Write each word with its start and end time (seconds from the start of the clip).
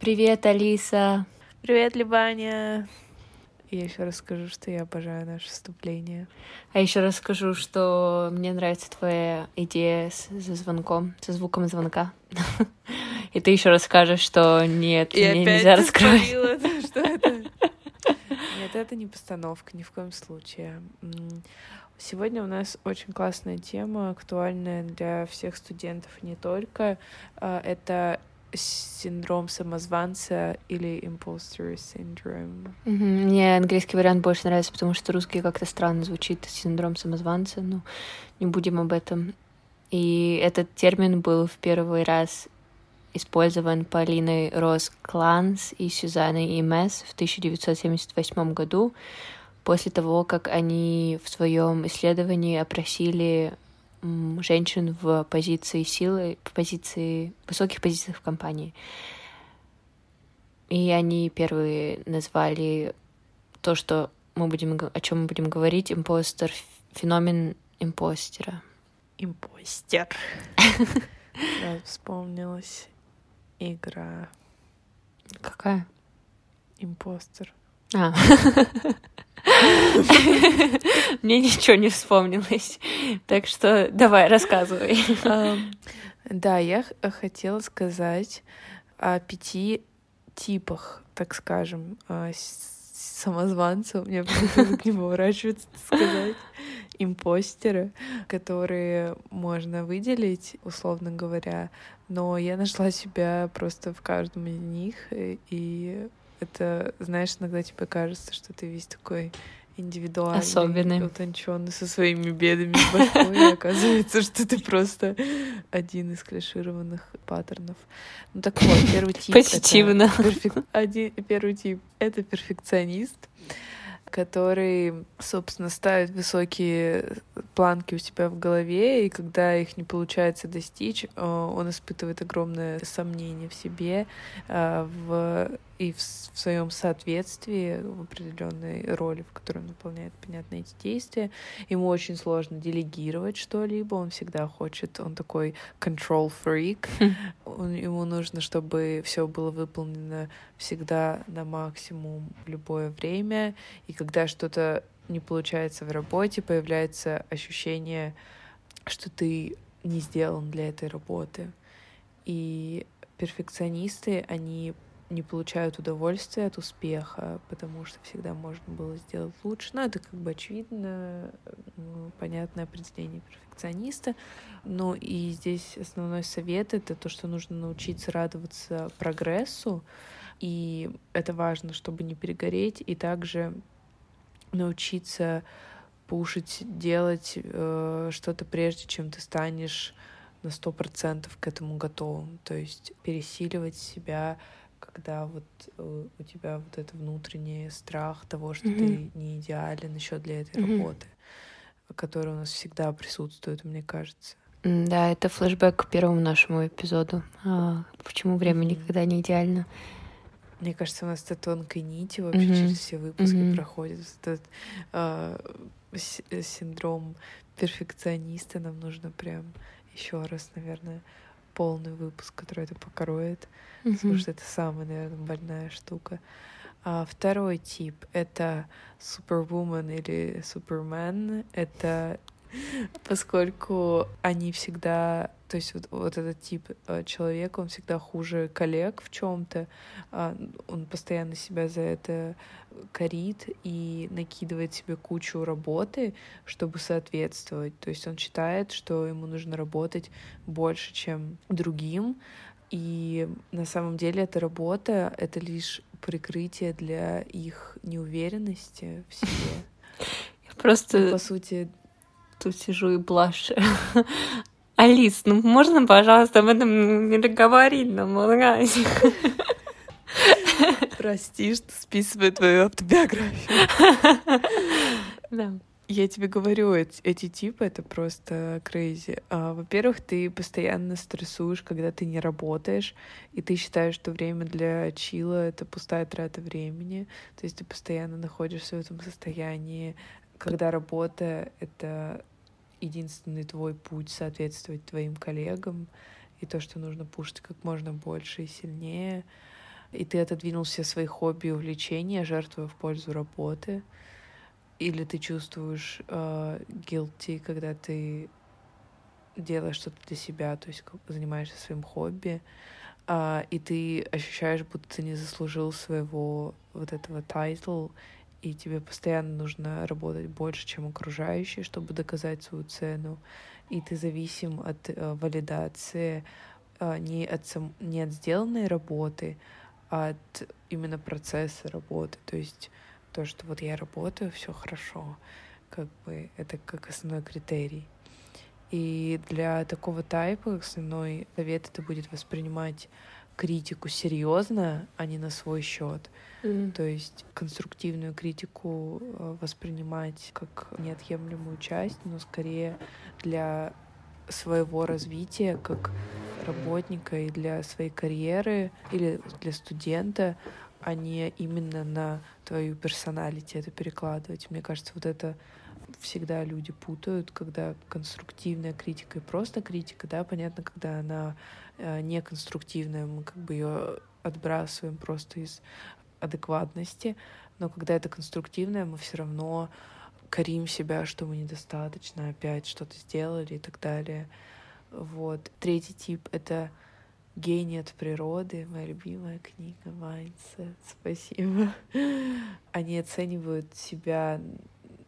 Привет, 0.00 0.46
Алиса. 0.46 1.26
Привет, 1.60 1.96
Либаня. 1.96 2.88
Я 3.70 3.84
еще 3.84 4.04
расскажу, 4.04 4.48
что 4.48 4.70
я 4.70 4.82
обожаю 4.82 5.26
наше 5.26 5.48
вступление. 5.48 6.28
А 6.72 6.80
еще 6.80 7.00
расскажу, 7.00 7.52
что 7.52 8.30
мне 8.32 8.54
нравится 8.54 8.90
твоя 8.90 9.48
идея 9.54 10.08
со 10.08 10.54
звонком, 10.54 11.14
со 11.20 11.34
звуком 11.34 11.66
звонка. 11.68 12.14
И 13.34 13.40
ты 13.40 13.50
еще 13.50 13.68
расскажешь, 13.68 14.20
что 14.20 14.64
нет, 14.64 15.14
И 15.14 15.28
мне 15.28 15.44
нельзя 15.44 15.76
раскрывать. 15.76 16.22
спалила, 16.22 16.58
что 16.86 17.00
это? 17.00 17.30
Нет, 17.32 18.74
это 18.74 18.96
не 18.96 19.06
постановка, 19.06 19.76
ни 19.76 19.82
в 19.82 19.90
коем 19.90 20.10
случае. 20.10 20.80
Сегодня 21.98 22.42
у 22.42 22.46
нас 22.46 22.78
очень 22.84 23.12
классная 23.12 23.58
тема, 23.58 24.08
актуальная 24.08 24.84
для 24.84 25.26
всех 25.26 25.54
студентов 25.56 26.10
и 26.22 26.26
не 26.26 26.34
только. 26.34 26.96
А, 27.36 27.60
Это 27.62 28.20
синдром 28.54 29.48
самозванца 29.48 30.56
или 30.68 31.00
imposter 31.00 31.74
syndrome. 31.74 32.70
Мгм. 32.84 33.24
Мне 33.24 33.56
английский 33.56 33.96
вариант 33.96 34.22
больше 34.22 34.46
нравится, 34.46 34.72
потому 34.72 34.94
что 34.94 35.12
русский 35.12 35.40
как-то 35.40 35.66
странно 35.66 36.04
звучит, 36.04 36.44
синдром 36.46 36.96
самозванца, 36.96 37.60
ну, 37.60 37.80
не 38.40 38.46
будем 38.46 38.80
об 38.80 38.92
этом. 38.92 39.34
И 39.90 40.40
этот 40.42 40.74
термин 40.74 41.20
был 41.20 41.46
в 41.46 41.52
первый 41.58 42.02
раз 42.02 42.48
использован 43.12 43.84
Полиной 43.84 44.50
Рос 44.50 44.90
Кланс 45.02 45.72
и 45.78 45.88
Сюзанной 45.88 46.58
Имес 46.58 47.04
в 47.06 47.14
1978 47.14 48.52
году, 48.54 48.92
после 49.62 49.90
того, 49.90 50.24
как 50.24 50.48
они 50.48 51.18
в 51.22 51.28
своем 51.28 51.86
исследовании 51.86 52.58
опросили 52.58 53.54
женщин 54.40 54.96
в 55.00 55.24
позиции 55.24 55.82
силы, 55.82 56.38
в 56.44 56.52
позиции, 56.52 57.32
высоких 57.46 57.80
позициях 57.80 58.18
в 58.18 58.20
компании. 58.20 58.74
И 60.68 60.90
они 60.90 61.30
первые 61.30 62.00
назвали 62.06 62.94
то, 63.60 63.74
что 63.74 64.10
мы 64.34 64.48
будем, 64.48 64.78
о 64.92 65.00
чем 65.00 65.22
мы 65.22 65.26
будем 65.26 65.48
говорить, 65.48 65.92
импостер, 65.92 66.50
феномен 66.92 67.56
импостера. 67.80 68.62
Импостер. 69.18 70.08
Да, 71.62 71.80
вспомнилась 71.84 72.88
игра 73.58 74.28
Какая? 75.40 75.86
импостер. 76.78 77.52
А. 77.94 78.12
Мне 81.22 81.40
ничего 81.40 81.76
не 81.76 81.88
вспомнилось. 81.88 82.78
Так 83.26 83.46
что 83.46 83.88
давай, 83.92 84.28
рассказывай. 84.28 84.96
Да, 86.28 86.58
я 86.58 86.82
х- 86.84 87.10
хотела 87.10 87.60
сказать 87.60 88.42
о 88.98 89.20
пяти 89.20 89.82
типах, 90.34 91.02
так 91.14 91.34
скажем, 91.34 91.98
а, 92.08 92.30
самозванцев, 92.92 94.06
мне 94.06 94.24
почему-то 94.24 94.88
не 94.88 94.92
поворачивается 94.92 95.66
сказать, 95.86 96.34
импостера, 96.98 97.90
которые 98.28 99.16
можно 99.30 99.84
выделить, 99.84 100.56
условно 100.64 101.10
говоря, 101.10 101.70
но 102.08 102.38
я 102.38 102.56
нашла 102.56 102.90
себя 102.90 103.48
просто 103.54 103.92
в 103.92 104.00
каждом 104.00 104.46
из 104.46 104.58
них, 104.58 104.94
и- 105.10 105.38
и 105.50 106.08
это, 106.40 106.94
знаешь, 106.98 107.36
иногда 107.40 107.62
тебе 107.62 107.86
кажется, 107.86 108.32
что 108.32 108.52
ты 108.52 108.66
весь 108.66 108.86
такой 108.86 109.32
индивидуальный, 109.76 110.40
Особенный. 110.40 111.04
утонченный 111.04 111.72
со 111.72 111.86
своими 111.86 112.30
бедами 112.30 112.74
в 112.74 112.92
башку, 112.92 113.32
и 113.32 113.52
оказывается, 113.52 114.22
что 114.22 114.46
ты 114.46 114.58
просто 114.60 115.16
один 115.70 116.12
из 116.12 116.22
клишированных 116.22 117.02
паттернов. 117.26 117.76
Ну 118.34 118.40
так 118.40 118.60
вот, 118.62 118.78
первый 118.92 119.14
тип... 119.14 119.34
Позитивно. 119.34 120.04
перфек- 120.16 120.64
один- 120.72 121.12
Первый 121.26 121.54
тип— 121.54 121.80
это 121.98 122.22
перфекционист, 122.22 123.28
который, 124.10 124.94
собственно, 125.18 125.68
ставит 125.70 126.10
высокие 126.10 127.16
планки 127.54 127.94
у 127.94 127.98
себя 127.98 128.28
в 128.28 128.38
голове, 128.38 129.06
и 129.06 129.08
когда 129.08 129.56
их 129.56 129.76
не 129.76 129.84
получается 129.84 130.48
достичь, 130.48 131.04
э, 131.04 131.24
он 131.24 131.70
испытывает 131.70 132.22
огромное 132.22 132.80
сомнение 132.84 133.48
в 133.48 133.54
себе 133.54 134.06
э, 134.48 134.88
в, 135.06 135.50
и 135.78 135.92
в, 135.92 135.98
в 135.98 136.38
своем 136.38 136.70
соответствии 136.70 137.80
в 137.82 138.02
определенной 138.02 138.84
роли, 138.94 139.22
в 139.22 139.32
которой 139.32 139.58
он 139.58 139.66
выполняет, 139.68 140.12
понятно, 140.24 140.56
эти 140.56 140.74
действия. 140.82 141.30
Ему 141.68 141.88
очень 141.88 142.16
сложно 142.16 142.58
делегировать 142.58 143.36
что-либо, 143.36 143.96
он 143.96 144.10
всегда 144.10 144.46
хочет, 144.46 145.00
он 145.00 145.14
такой 145.14 145.54
control 145.80 146.32
freak, 146.44 146.88
он- 147.44 147.74
ему 147.74 148.04
нужно, 148.04 148.40
чтобы 148.40 149.02
все 149.04 149.26
было 149.26 149.50
выполнено 149.50 150.28
всегда 150.56 151.24
на 151.26 151.44
максимум 151.44 152.28
в 152.44 152.48
любое 152.48 152.90
время, 152.90 153.54
и 153.88 153.92
когда 153.92 154.28
что-то 154.28 154.84
не 155.08 155.20
получается 155.20 155.84
в 155.84 155.90
работе, 155.90 156.42
появляется 156.42 157.24
ощущение, 157.30 158.14
что 158.86 159.10
ты 159.10 159.56
не 159.82 160.00
сделан 160.00 160.50
для 160.50 160.68
этой 160.68 160.88
работы. 160.88 161.50
И 162.24 162.86
перфекционисты, 163.18 164.24
они 164.28 164.74
не 165.10 165.22
получают 165.22 165.78
удовольствия 165.78 166.46
от 166.46 166.58
успеха, 166.58 167.40
потому 167.48 167.84
что 167.84 167.98
всегда 168.02 168.34
можно 168.34 168.64
было 168.66 168.96
сделать 168.96 169.34
лучше. 169.44 169.70
Ну, 169.74 169.82
это 169.82 169.98
как 169.98 170.14
бы 170.14 170.30
очевидно, 170.30 171.30
ну, 171.76 172.10
понятное 172.18 172.64
определение 172.64 173.20
перфекциониста. 173.20 174.14
Ну 174.64 174.94
и 174.94 175.30
здесь 175.30 175.76
основной 175.78 176.24
совет— 176.24 176.72
это 176.74 176.94
то, 176.94 177.08
что 177.08 177.28
нужно 177.28 177.56
научиться 177.56 178.10
радоваться 178.10 178.90
прогрессу, 178.98 179.84
и 180.40 180.90
это 181.12 181.32
важно, 181.32 181.72
чтобы 181.72 182.02
не 182.02 182.14
перегореть, 182.14 182.82
и 182.84 182.94
также 182.94 183.54
научиться 184.54 185.42
пушить, 186.06 186.58
делать 186.78 187.38
э, 187.42 188.10
что-то 188.12 188.44
прежде, 188.44 188.86
чем 188.86 189.10
ты 189.10 189.20
станешь 189.20 189.94
на 190.42 190.50
сто 190.50 190.72
процентов 190.72 191.36
к 191.40 191.46
этому 191.48 191.76
готовым. 191.76 192.38
То 192.44 192.54
есть 192.54 192.92
пересиливать 193.02 193.76
себя, 193.76 194.38
когда 194.78 195.26
вот 195.26 195.44
э, 195.78 196.06
у 196.18 196.22
тебя 196.22 196.58
вот 196.58 196.76
это 196.78 196.96
внутренний 196.96 197.70
страх 197.70 198.26
того, 198.26 198.52
что 198.54 198.68
Мгм. 198.68 198.78
ты 198.78 199.10
не 199.14 199.40
идеален 199.40 199.94
еще 199.94 200.18
для 200.18 200.42
этой 200.42 200.60
Мгм. 200.60 200.78
работы, 200.78 201.06
который 201.96 202.32
у 202.34 202.36
нас 202.36 202.50
всегда 202.50 202.92
присутствует, 202.92 203.64
мне 203.64 203.82
кажется. 203.82 204.36
Да, 204.62 205.10
это 205.10 205.28
флешбэк 205.28 205.76
к 205.76 205.90
первому 205.90 206.20
нашему 206.20 206.66
эпизоду. 206.66 207.22
А, 207.44 207.84
почему 208.02 208.36
время 208.38 208.60
Мгм. 208.60 208.68
никогда 208.68 209.04
не 209.04 209.20
идеально? 209.20 209.66
Мне 210.64 210.72
кажется, 210.72 211.04
у 211.04 211.08
нас 211.08 211.22
это 211.24 211.34
тонкой 211.36 211.82
нити 211.82 212.22
вообще 212.22 212.46
Мгм. 212.46 212.54
через 212.54 212.78
все 212.78 212.96
выпуски 212.96 213.36
Мгм. 213.36 213.54
проходит. 213.54 213.98
Этот 214.22 214.40
а, 214.94 215.38
э, 216.30 216.40
синдром 216.40 217.16
перфекциониста 217.56 218.60
нам 218.60 218.80
нужно 218.80 219.10
прям 219.10 219.44
еще 219.92 220.22
раз, 220.22 220.50
наверное, 220.54 221.02
полный 221.52 221.92
выпуск, 221.92 222.32
который 222.34 222.64
это 222.64 222.74
покроет, 222.76 223.46
потому 223.82 224.14
Мгм. 224.14 224.18
что 224.18 224.30
это 224.30 224.42
самая, 224.42 224.86
наверное, 224.86 225.18
больная 225.18 225.68
штука. 225.68 226.18
А 226.82 227.04
второй 227.04 227.58
тип— 227.58 228.06
это 228.14 228.66
супервумен 228.98 229.90
или 229.90 230.40
супермен. 230.42 231.44
Это 231.52 232.18
поскольку 233.06 234.08
они 234.22 234.50
всегда, 234.50 235.30
то 235.54 235.58
есть 235.58 235.72
вот, 235.72 235.86
вот 235.92 236.18
этот 236.18 236.40
тип 236.40 236.68
э, 236.88 237.04
человека, 237.04 237.60
он 237.60 237.68
всегда 237.68 238.00
хуже 238.00 238.50
коллег 238.52 239.00
в 239.00 239.08
чем-то, 239.08 239.68
он 240.10 240.86
постоянно 240.90 241.36
себя 241.36 241.68
за 241.68 241.80
это 241.80 242.34
корит 242.90 243.48
и 243.62 244.08
накидывает 244.10 244.74
себе 244.74 244.96
кучу 244.96 245.44
работы, 245.44 246.12
чтобы 246.44 246.80
соответствовать. 246.80 247.78
То 247.78 247.90
есть 247.90 248.04
он 248.08 248.18
считает, 248.18 248.72
что 248.72 249.06
ему 249.06 249.28
нужно 249.28 249.56
работать 249.56 250.10
больше, 250.44 250.92
чем 250.92 251.38
другим, 251.48 252.16
и 252.72 253.28
на 253.52 253.64
самом 253.64 253.96
деле 253.96 254.24
эта 254.24 254.40
работа— 254.40 255.14
это 255.18 255.38
лишь 255.38 255.82
прикрытие 256.00 256.72
для 256.72 257.20
их 257.20 257.78
неуверенности 257.84 259.04
в 259.08 259.14
себе. 259.14 259.62
Я 260.42 260.50
Ну, 260.50 260.60
просто 260.60 261.12
По 261.12 261.18
сути, 261.18 261.68
тут 262.40 262.56
сижу 262.56 262.90
и 262.90 262.96
блажу. 262.96 263.54
Алис, 264.76 265.22
ну 265.24 265.40
можно, 265.42 265.86
пожалуйста, 265.86 266.40
об 266.40 266.46
этом 266.46 267.08
не 267.08 267.18
говорить 267.18 267.92
нам 267.92 268.18
разе? 268.18 268.84
прости, 271.04 271.54
что 271.54 271.70
списываю 271.70 272.32
твою 272.32 272.64
автобиографию. 272.64 273.68
Да. 275.30 275.52
Я 275.86 276.08
тебе 276.08 276.28
говорю, 276.28 276.72
эти, 276.72 277.02
эти 277.02 277.28
типы 277.28 277.66
это 277.66 277.82
просто 277.82 278.62
крейзи. 278.64 279.18
А, 279.28 279.52
во-первых, 279.52 280.00
ты 280.00 280.30
постоянно 280.30 280.96
стрессуешь, 280.96 281.60
когда 281.60 281.92
ты 281.92 282.06
не 282.06 282.20
работаешь, 282.20 282.94
и 283.34 283.42
ты 283.42 283.56
считаешь, 283.56 283.96
что 283.96 284.12
время 284.12 284.46
для 284.46 284.92
чила 284.92 285.48
это 285.48 285.66
пустая 285.66 286.06
трата 286.06 286.40
времени. 286.40 287.06
То 287.36 287.44
есть 287.44 287.56
ты 287.56 287.64
постоянно 287.64 288.16
находишься 288.16 288.76
в 288.76 288.80
этом 288.80 288.98
состоянии, 289.02 289.94
когда 290.38 290.70
работа 290.70 291.52
это 291.60 292.24
единственный 292.84 293.44
твой 293.44 293.74
путь 293.74 294.10
соответствовать 294.10 294.84
твоим 294.84 295.16
коллегам 295.16 295.88
и 296.40 296.46
то, 296.46 296.60
что 296.60 296.78
нужно 296.78 297.04
пушить 297.04 297.40
как 297.40 297.62
можно 297.64 297.92
больше 297.92 298.42
и 298.42 298.46
сильнее, 298.46 299.24
и 299.92 300.04
ты 300.04 300.20
отодвинул 300.20 300.64
все 300.64 300.84
свои 300.84 301.06
хобби 301.06 301.48
и 301.48 301.50
увлечения, 301.50 302.24
жертвуя 302.24 302.66
в 302.66 302.74
пользу 302.74 303.12
работы, 303.12 303.82
или 304.78 305.04
ты 305.04 305.18
чувствуешь 305.18 306.00
э, 306.08 306.60
guilty, 306.68 307.38
когда 307.38 307.74
ты 307.74 308.28
делаешь 309.36 309.76
что-то 309.76 309.96
для 310.06 310.16
себя, 310.16 310.56
то 310.56 310.68
есть 310.68 310.84
занимаешься 311.08 311.56
своим 311.58 311.82
хобби, 311.82 312.42
э, 313.06 313.44
и 313.50 313.58
ты 313.58 314.02
ощущаешь, 314.02 314.62
будто 314.62 314.88
ты 314.96 315.02
не 315.02 315.14
заслужил 315.14 315.72
своего 315.72 316.54
вот 316.72 316.92
этого 316.92 317.22
title, 317.22 317.88
и 318.44 318.52
тебе 318.52 318.80
постоянно 318.80 319.34
нужно 319.34 319.86
работать 319.86 320.26
больше, 320.26 320.66
чем 320.66 320.86
окружающие, 320.86 321.64
чтобы 321.64 321.94
доказать 321.94 322.42
свою 322.42 322.64
цену, 322.64 323.18
и 323.70 323.80
ты 323.80 323.96
зависим 323.96 324.60
от 324.60 324.90
э, 324.90 325.14
валидации 325.14 326.24
э, 326.78 326.98
не, 326.98 327.24
от 327.24 327.46
сам, 327.46 327.72
не 327.80 328.02
от 328.02 328.12
сделанной 328.12 328.66
работы, 328.66 329.38
а 329.88 330.10
от 330.10 330.48
именно 330.68 330.98
процесса 330.98 331.68
работы. 331.68 332.18
То 332.26 332.36
есть 332.36 332.70
то, 333.12 333.24
что 333.24 333.46
вот 333.46 333.62
я 333.62 333.76
работаю, 333.76 334.30
все 334.30 334.52
хорошо, 334.52 335.16
как 335.70 335.88
бы 336.04 336.28
это 336.36 336.58
как 336.58 336.90
основной 336.90 337.22
критерий. 337.22 337.86
И 338.70 339.20
для 339.30 339.64
такого 339.64 340.02
тайпа 340.02 340.56
основной 340.56 341.26
совет 341.34 341.70
это 341.72 341.80
будет 341.80 342.12
воспринимать 342.12 342.90
критику 343.36 343.88
серьезно, 343.88 344.86
а 344.96 345.06
не 345.06 345.18
на 345.18 345.30
свой 345.30 345.60
счет. 345.60 346.10
Mm. 346.42 346.72
То 346.72 346.82
есть 346.82 347.24
конструктивную 347.34 348.14
критику 348.14 349.00
э, 349.00 349.36
воспринимать 349.40 350.30
как 350.32 350.68
неотъемлемую 350.78 351.56
часть, 351.56 351.98
но 352.04 352.18
скорее 352.18 352.76
для 353.22 353.72
своего 354.28 354.86
развития 354.86 355.58
как 355.62 355.90
работника 356.46 357.16
и 357.18 357.30
для 357.30 357.62
своей 357.62 357.90
карьеры 357.90 358.70
или 358.92 359.20
для 359.40 359.52
студента, 359.52 360.36
а 360.80 360.94
не 360.94 361.30
именно 361.30 361.84
на 361.84 362.22
твою 362.44 362.74
персоналити 362.74 363.56
это 363.56 363.70
перекладывать. 363.70 364.50
Мне 364.50 364.62
кажется, 364.62 364.92
вот 364.94 365.06
это 365.06 365.36
всегда 366.00 366.44
люди 366.44 366.72
путают, 366.72 367.30
когда 367.30 367.74
конструктивная 367.88 368.72
критика 368.72 369.18
и 369.18 369.22
просто 369.22 369.62
критика, 369.62 370.06
да, 370.06 370.24
понятно, 370.24 370.62
когда 370.62 371.00
она 371.00 371.36
э, 371.78 372.00
не 372.00 372.20
конструктивная, 372.22 373.06
мы 373.06 373.22
как 373.22 373.36
бы 373.36 373.54
ее 373.54 373.98
отбрасываем 374.22 374.96
просто 374.96 375.40
из 375.40 375.60
адекватности, 376.20 377.16
но 377.58 377.68
когда 377.68 377.94
это 377.94 378.08
конструктивное, 378.08 378.84
мы 378.84 378.96
все 378.96 379.18
равно 379.18 379.68
корим 380.30 380.66
себя, 380.66 381.06
что 381.06 381.26
мы 381.26 381.36
недостаточно 381.36 382.30
опять 382.30 382.66
что-то 382.66 382.96
сделали 382.96 383.54
и 383.54 383.58
так 383.58 383.78
далее. 383.80 384.28
Вот. 384.90 385.50
Третий 385.60 385.94
тип— 385.94 386.28
это 386.32 386.70
Гений 387.36 387.78
от 387.78 387.92
природы, 387.94 388.66
моя 388.70 388.86
любимая 388.86 389.40
книга 389.40 389.90
Майнса. 389.90 390.74
Спасибо. 390.88 391.74
Они 392.72 392.98
оценивают 392.98 393.74
себя, 393.74 394.40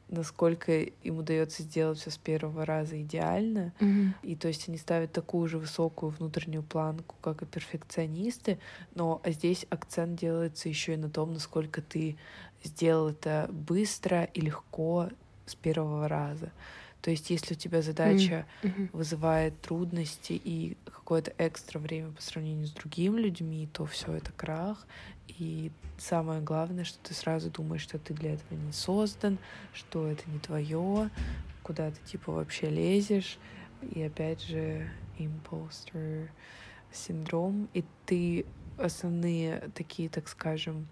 насколько 0.09 0.73
им 0.81 1.19
удается 1.19 1.63
сделать 1.63 1.99
все 1.99 2.11
с 2.11 2.19
первого 2.19 2.65
раза 2.65 3.01
идеально. 3.01 3.73
Mm-hmm. 3.81 4.13
И 4.23 4.37
то 4.37 4.49
есть 4.49 4.69
они 4.69 4.79
ставят 4.79 5.13
такую 5.13 5.49
же 5.49 5.59
высокую 5.59 6.11
внутреннюю 6.11 6.63
планку, 6.63 7.17
как 7.21 7.43
и 7.43 7.47
перфекционисты, 7.47 8.59
но 8.95 9.21
здесь 9.27 9.67
акцент 9.71 10.19
делается 10.19 10.69
еще 10.69 10.95
и 10.95 10.97
на 10.97 11.11
том, 11.11 11.33
насколько 11.33 11.83
ты 11.83 12.17
сделал 12.63 13.09
это 13.09 13.49
быстро 13.51 14.25
и 14.25 14.41
легко 14.41 15.09
с 15.47 15.55
первого 15.55 16.09
раза. 16.09 16.53
То 17.03 17.11
есть, 17.13 17.31
если 17.31 17.55
у 17.55 17.57
тебя 17.57 17.83
задача 17.83 18.47
mm-hmm. 18.63 18.91
вызывает 18.93 19.61
трудности 19.61 20.33
и 20.33 20.77
какое-то 20.87 21.33
экстра 21.39 21.79
время 21.79 22.11
по 22.11 22.21
сравнению 22.21 22.67
с 22.67 22.73
другими 22.73 23.21
людьми, 23.21 23.69
то 23.73 23.87
все 23.87 24.15
это 24.15 24.33
крах. 24.33 24.87
И 25.39 25.71
самое 25.99 26.41
главное, 26.41 26.85
что 26.85 26.99
ты 27.03 27.15
сразу 27.15 27.51
думаешь, 27.51 27.83
что 27.83 27.99
ты 27.99 28.15
для 28.15 28.35
этого 28.35 28.55
не 28.55 28.73
создан, 28.73 29.39
что 29.73 30.07
это 30.07 30.29
не 30.31 30.39
твое, 30.39 31.11
куда 31.63 31.91
ты 31.91 32.01
типа 32.05 32.33
вообще 32.33 32.71
лезешь. 32.71 33.39
И 33.95 34.03
опять 34.03 34.43
же, 34.43 34.89
импостер 35.19 36.31
синдром. 36.93 37.69
И 37.75 37.85
ты 38.07 38.47
основные 38.79 39.71
такие, 39.75 40.09
так 40.09 40.29
скажем, 40.29 40.87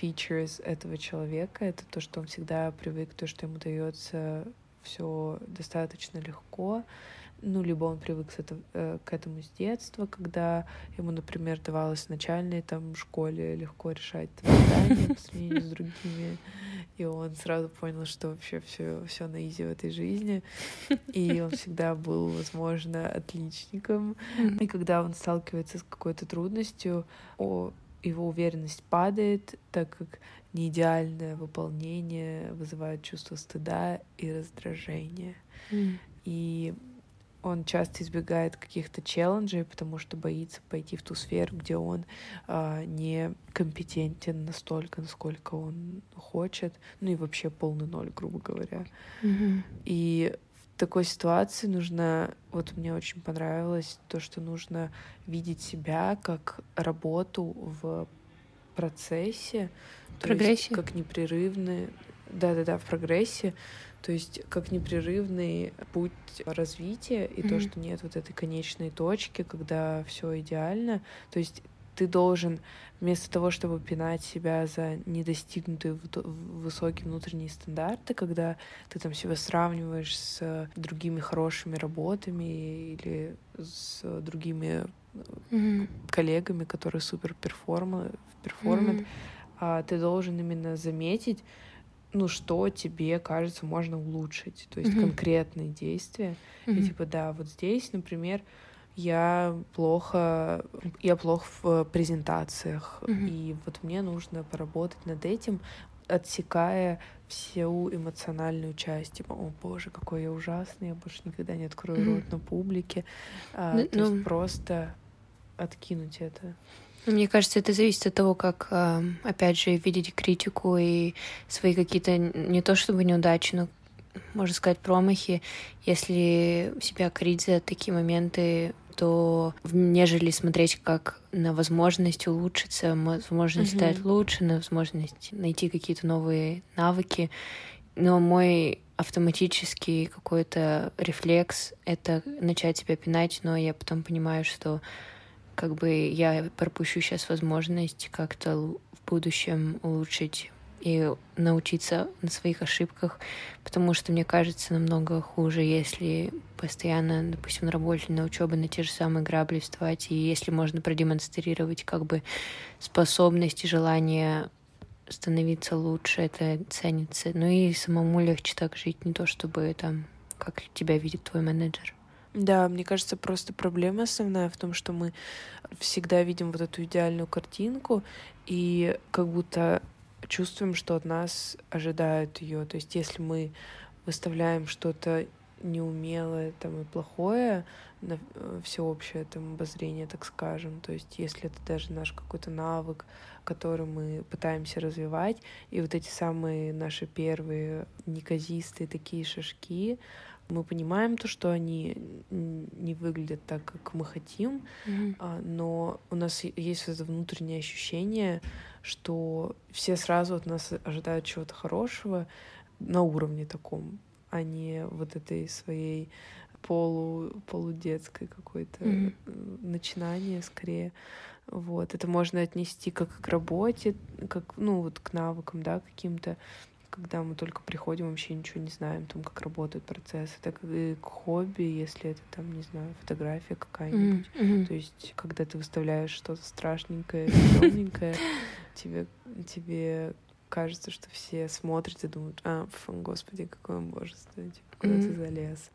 features 0.00 0.62
этого 0.62 0.98
человека 0.98 1.64
это 1.64 1.84
то, 1.86 2.00
что 2.00 2.20
он 2.20 2.26
всегда 2.26 2.70
привык, 2.72 3.14
то, 3.14 3.26
что 3.26 3.46
ему 3.46 3.58
дается 3.58 4.46
все 4.82 5.38
достаточно 5.46 6.18
легко. 6.18 6.84
Ну, 7.42 7.62
либо 7.62 7.84
он 7.84 7.98
привык 7.98 8.32
с 8.32 8.38
это, 8.38 8.56
э, 8.72 8.98
к 9.04 9.12
этому 9.12 9.42
с 9.42 9.50
детства, 9.50 10.06
когда 10.06 10.66
ему, 10.96 11.10
например, 11.10 11.60
давалось 11.60 12.06
в 12.06 12.08
начальной 12.08 12.62
там, 12.62 12.94
школе 12.94 13.56
легко 13.56 13.92
решать 13.92 14.30
задания 14.42 15.14
по 15.14 15.20
сравнению 15.20 15.60
с 15.60 15.66
другими. 15.66 16.38
И 16.96 17.04
он 17.04 17.36
сразу 17.36 17.68
понял, 17.68 18.06
что 18.06 18.28
вообще 18.28 18.60
все, 18.60 19.04
все 19.06 19.26
на 19.28 19.46
изи 19.46 19.64
в 19.64 19.70
этой 19.70 19.90
жизни. 19.90 20.42
И 21.12 21.40
он 21.40 21.50
всегда 21.50 21.94
был, 21.94 22.28
возможно, 22.28 23.06
отличником. 23.06 24.16
И 24.60 24.66
когда 24.66 25.02
он 25.02 25.12
сталкивается 25.12 25.78
с 25.78 25.82
какой-то 25.82 26.24
трудностью, 26.24 27.04
о, 27.36 27.70
его 28.02 28.28
уверенность 28.28 28.82
падает, 28.84 29.58
так 29.72 29.96
как 29.96 30.20
неидеальное 30.52 31.36
выполнение 31.36 32.52
вызывает 32.54 33.02
чувство 33.02 33.36
стыда 33.36 34.00
и 34.16 34.32
раздражения. 34.32 35.34
Mm. 35.70 35.98
И 36.24 36.74
он 37.46 37.64
часто 37.64 38.02
избегает 38.02 38.56
каких-то 38.56 39.00
челленджей, 39.00 39.64
потому 39.64 39.98
что 39.98 40.16
боится 40.16 40.60
пойти 40.68 40.96
в 40.96 41.02
ту 41.02 41.14
сферу, 41.14 41.56
где 41.56 41.76
он 41.76 42.04
э, 42.48 42.84
не 42.84 43.34
компетентен 43.52 44.44
настолько, 44.44 45.00
насколько 45.00 45.54
он 45.54 46.02
хочет, 46.14 46.74
ну 47.00 47.10
и 47.10 47.14
вообще 47.14 47.50
полный 47.50 47.86
ноль, 47.86 48.10
грубо 48.14 48.40
говоря. 48.40 48.86
Mm-hmm. 49.22 49.62
И 49.84 50.36
в 50.54 50.78
такой 50.78 51.04
ситуации 51.04 51.68
нужно, 51.68 52.34
вот 52.50 52.76
мне 52.76 52.92
очень 52.92 53.20
понравилось 53.20 53.98
то, 54.08 54.18
что 54.18 54.40
нужно 54.40 54.92
видеть 55.26 55.62
себя 55.62 56.18
как 56.22 56.60
работу 56.74 57.54
в 57.54 58.08
процессе, 58.74 59.70
прогрессе, 60.20 60.74
как 60.74 60.94
непрерывный, 60.94 61.88
да-да-да, 62.30 62.78
в 62.78 62.84
прогрессе, 62.84 63.54
то 64.02 64.12
есть 64.12 64.42
как 64.48 64.70
непрерывный 64.70 65.72
путь 65.92 66.12
развития 66.44 67.26
и 67.26 67.42
mm-hmm. 67.42 67.48
то, 67.48 67.60
что 67.60 67.80
нет 67.80 68.02
вот 68.02 68.16
этой 68.16 68.32
конечной 68.32 68.90
точки, 68.90 69.42
когда 69.42 70.04
все 70.04 70.38
идеально, 70.40 71.02
то 71.30 71.38
есть 71.38 71.62
ты 71.96 72.06
должен 72.06 72.60
вместо 73.00 73.30
того, 73.30 73.50
чтобы 73.50 73.80
пинать 73.80 74.22
себя 74.22 74.66
за 74.66 74.98
недостигнутые 75.06 75.98
высокие 76.14 77.06
внутренние 77.06 77.48
стандарты, 77.48 78.14
когда 78.14 78.56
ты 78.88 78.98
там 78.98 79.12
себя 79.14 79.34
сравниваешь 79.34 80.16
с 80.16 80.68
другими 80.76 81.20
хорошими 81.20 81.76
работами 81.76 82.92
или 82.92 83.36
с 83.58 84.02
другими 84.20 84.86
mm-hmm. 85.50 85.88
коллегами, 86.10 86.64
которые 86.64 87.00
супер 87.00 87.34
перформат, 87.34 88.14
перформат 88.42 88.96
mm-hmm. 89.60 89.84
ты 89.84 89.98
должен 89.98 90.38
именно 90.38 90.76
заметить, 90.76 91.42
ну, 92.12 92.28
что 92.28 92.68
тебе 92.68 93.18
кажется 93.18 93.66
можно 93.66 93.98
улучшить, 93.98 94.68
то 94.70 94.80
есть 94.80 94.92
mm-hmm. 94.92 95.00
конкретные 95.00 95.68
действия. 95.68 96.34
Mm-hmm. 96.66 96.78
И 96.78 96.86
типа, 96.86 97.06
да, 97.06 97.32
вот 97.32 97.48
здесь, 97.48 97.92
например, 97.92 98.42
я 98.94 99.56
плохо, 99.74 100.64
я 101.00 101.16
плохо 101.16 101.46
в 101.62 101.84
презентациях, 101.84 102.98
mm-hmm. 103.02 103.28
и 103.28 103.56
вот 103.66 103.82
мне 103.82 104.02
нужно 104.02 104.44
поработать 104.44 105.04
над 105.04 105.24
этим, 105.24 105.60
отсекая 106.08 107.00
всю 107.28 107.92
эмоциональную 107.92 108.74
часть, 108.74 109.14
типа, 109.14 109.34
о 109.34 109.52
боже, 109.62 109.90
какой 109.90 110.22
я 110.22 110.32
ужасный, 110.32 110.88
я 110.88 110.94
больше 110.94 111.20
никогда 111.24 111.56
не 111.56 111.64
открою 111.64 112.00
mm-hmm. 112.00 112.14
рот 112.14 112.32
на 112.32 112.38
публике, 112.38 113.04
а, 113.52 113.74
ну, 113.74 113.86
то 113.86 113.98
ну... 113.98 114.14
есть 114.14 114.24
просто 114.24 114.94
откинуть 115.56 116.18
это. 116.20 116.54
Мне 117.06 117.28
кажется, 117.28 117.60
это 117.60 117.72
зависит 117.72 118.06
от 118.06 118.14
того, 118.14 118.34
как, 118.34 118.66
а, 118.70 119.02
опять 119.22 119.56
же, 119.56 119.76
видеть 119.76 120.14
критику 120.14 120.76
и 120.76 121.14
свои 121.48 121.74
какие-то 121.74 122.18
не 122.18 122.62
то 122.62 122.74
чтобы 122.74 123.04
неудачи, 123.04 123.54
но, 123.54 123.68
можно 124.34 124.54
сказать, 124.54 124.78
промахи. 124.78 125.40
Если 125.84 126.74
себя 126.80 127.10
корить 127.10 127.42
за 127.42 127.60
такие 127.60 127.94
моменты, 127.94 128.74
то 128.96 129.54
нежели 129.64 130.30
смотреть 130.30 130.80
как 130.82 131.20
на 131.30 131.52
возможность 131.52 132.26
улучшиться, 132.26 132.96
возможность 132.96 133.74
mm-hmm. 133.74 133.76
стать 133.76 134.04
лучше, 134.04 134.42
на 134.44 134.56
возможность 134.56 135.28
найти 135.32 135.68
какие-то 135.68 136.06
новые 136.06 136.62
навыки. 136.76 137.30
Но 137.94 138.18
мой 138.18 138.80
автоматический 138.96 140.06
какой-то 140.06 140.92
рефлекс— 140.96 141.72
это 141.84 142.22
начать 142.40 142.78
себя 142.78 142.96
пинать, 142.96 143.40
но 143.42 143.56
я 143.56 143.74
потом 143.74 144.02
понимаю, 144.02 144.44
что 144.44 144.80
как 145.56 145.74
бы 145.74 146.08
я 146.08 146.48
пропущу 146.56 147.00
сейчас 147.00 147.28
возможность 147.28 148.08
как-то 148.12 148.56
в 148.56 148.78
будущем 149.06 149.80
улучшить 149.82 150.52
и 150.80 151.10
научиться 151.36 152.08
на 152.22 152.30
своих 152.30 152.62
ошибках, 152.62 153.18
потому 153.64 153.92
что 153.92 154.12
мне 154.12 154.24
кажется 154.24 154.74
намного 154.74 155.20
хуже, 155.20 155.62
если 155.62 156.32
постоянно, 156.56 157.24
допустим, 157.24 157.66
на 157.66 157.72
работе, 157.72 158.12
на 158.12 158.22
учебе 158.22 158.56
на 158.56 158.68
те 158.68 158.84
же 158.84 158.90
самые 158.90 159.24
грабли 159.24 159.58
вставать, 159.58 160.10
и 160.10 160.14
если 160.14 160.52
можно 160.52 160.80
продемонстрировать 160.80 161.82
как 161.82 162.06
бы 162.06 162.22
способность 162.78 163.64
и 163.64 163.68
желание 163.68 164.48
становиться 165.08 165.76
лучше, 165.76 166.22
это 166.22 166.60
ценится. 166.70 167.30
Ну 167.34 167.46
и 167.46 167.72
самому 167.72 168.20
легче 168.20 168.54
так 168.54 168.76
жить, 168.76 169.04
не 169.04 169.12
то 169.12 169.26
чтобы 169.26 169.74
там, 169.76 170.04
как 170.38 170.62
тебя 170.72 170.98
видит 170.98 171.24
твой 171.24 171.42
менеджер. 171.42 171.95
Да, 172.36 172.68
мне 172.68 172.84
кажется, 172.84 173.16
просто 173.16 173.54
проблема 173.54 174.02
основная 174.02 174.50
в 174.50 174.56
том, 174.58 174.74
что 174.74 174.92
мы 174.92 175.14
всегда 175.78 176.22
видим 176.22 176.52
вот 176.52 176.60
эту 176.60 176.84
идеальную 176.84 177.26
картинку 177.26 178.02
и 178.44 178.98
как 179.10 179.26
будто 179.26 179.80
чувствуем, 180.28 180.74
что 180.74 180.96
от 180.96 181.06
нас 181.06 181.56
ожидают 181.70 182.42
ее. 182.42 182.66
То 182.66 182.76
есть, 182.76 182.94
если 182.94 183.22
мы 183.22 183.52
выставляем 184.04 184.66
что-то 184.66 185.26
неумелое 185.62 186.52
там 186.60 186.82
и 186.82 186.84
плохое 186.84 187.64
на 188.02 188.18
э, 188.34 188.60
всеобщее 188.62 189.24
там 189.24 189.54
обозрение, 189.54 190.06
так 190.06 190.26
скажем. 190.26 190.82
То 190.82 190.92
есть, 190.92 191.18
если 191.18 191.46
это 191.46 191.56
даже 191.66 191.94
наш 191.94 192.12
какой-то 192.12 192.50
навык, 192.50 193.06
который 193.44 193.86
мы 193.86 194.24
пытаемся 194.28 194.80
развивать, 194.80 195.38
и 195.70 195.80
вот 195.80 195.94
эти 195.94 196.10
самые 196.10 196.74
наши 196.74 197.06
первые 197.06 197.86
неказистые 198.04 198.86
такие 198.86 199.24
шажки, 199.24 199.98
мы 200.48 200.64
понимаем 200.64 201.16
то, 201.16 201.28
что 201.28 201.50
они 201.50 201.96
не 202.30 202.94
выглядят 202.94 203.44
так, 203.46 203.64
как 203.64 203.94
мы 203.94 204.04
хотим, 204.04 204.62
mm-hmm. 204.86 205.42
но 205.42 206.00
у 206.10 206.16
нас 206.16 206.44
есть 206.44 206.88
это 206.88 207.04
внутреннее 207.04 207.58
ощущение, 207.58 208.40
что 208.82 209.56
все 209.70 209.96
сразу 209.96 210.34
от 210.34 210.46
нас 210.46 210.72
ожидают 210.84 211.24
чего-то 211.24 211.54
хорошего 211.54 212.26
на 212.78 213.02
уровне 213.02 213.44
таком, 213.46 213.98
а 214.30 214.42
не 214.42 214.86
вот 214.86 215.16
этой 215.16 215.48
своей 215.48 216.08
полу 216.62 217.30
полудетской 217.46 218.26
какой-то 218.26 218.84
mm-hmm. 218.84 219.66
начинание 219.66 220.42
скорее. 220.42 220.92
Вот, 221.46 221.94
это 221.94 222.08
можно 222.08 222.40
отнести 222.40 222.90
как 222.90 223.08
к 223.20 223.28
работе, 223.28 223.94
как, 224.28 224.56
ну, 224.56 224.80
вот 224.80 224.98
к 224.98 225.12
навыкам, 225.12 225.62
да, 225.62 225.78
каким-то, 225.78 226.36
когда 226.96 227.22
мы 227.22 227.34
только 227.34 227.60
приходим, 227.62 228.08
вообще 228.08 228.34
ничего 228.34 228.60
не 228.60 228.70
знаем, 228.70 229.06
там, 229.06 229.22
как 229.22 229.40
работают 229.42 229.84
процессы, 229.84 230.34
так 230.40 230.56
и 230.64 230.96
к 231.00 231.04
хобби, 231.04 231.62
если 231.62 232.12
это, 232.12 232.20
там, 232.30 232.50
не 232.56 232.62
знаю, 232.62 232.94
фотография 233.00 233.54
какая-нибудь. 233.54 234.26
Mm-hmm. 234.34 234.66
То 234.66 234.74
есть, 234.74 235.12
когда 235.14 235.44
ты 235.44 235.58
выставляешь 235.58 236.10
что-то 236.10 236.42
страшненькое, 236.42 237.28
темненькое, 237.28 238.16
тебе, 238.74 239.06
тебе 239.46 240.14
кажется, 240.48 240.90
что 240.90 241.10
все 241.10 241.48
смотрят 241.48 242.02
и 242.02 242.08
думают, 242.08 242.40
а, 242.44 242.66
фу, 242.72 242.92
господи, 242.94 243.44
какое 243.44 243.80
божество, 243.80 244.42
типа, 244.42 244.76
куда 244.78 244.94
mm-hmm. 244.94 245.02
ты 245.02 245.14
залез. 245.14 245.70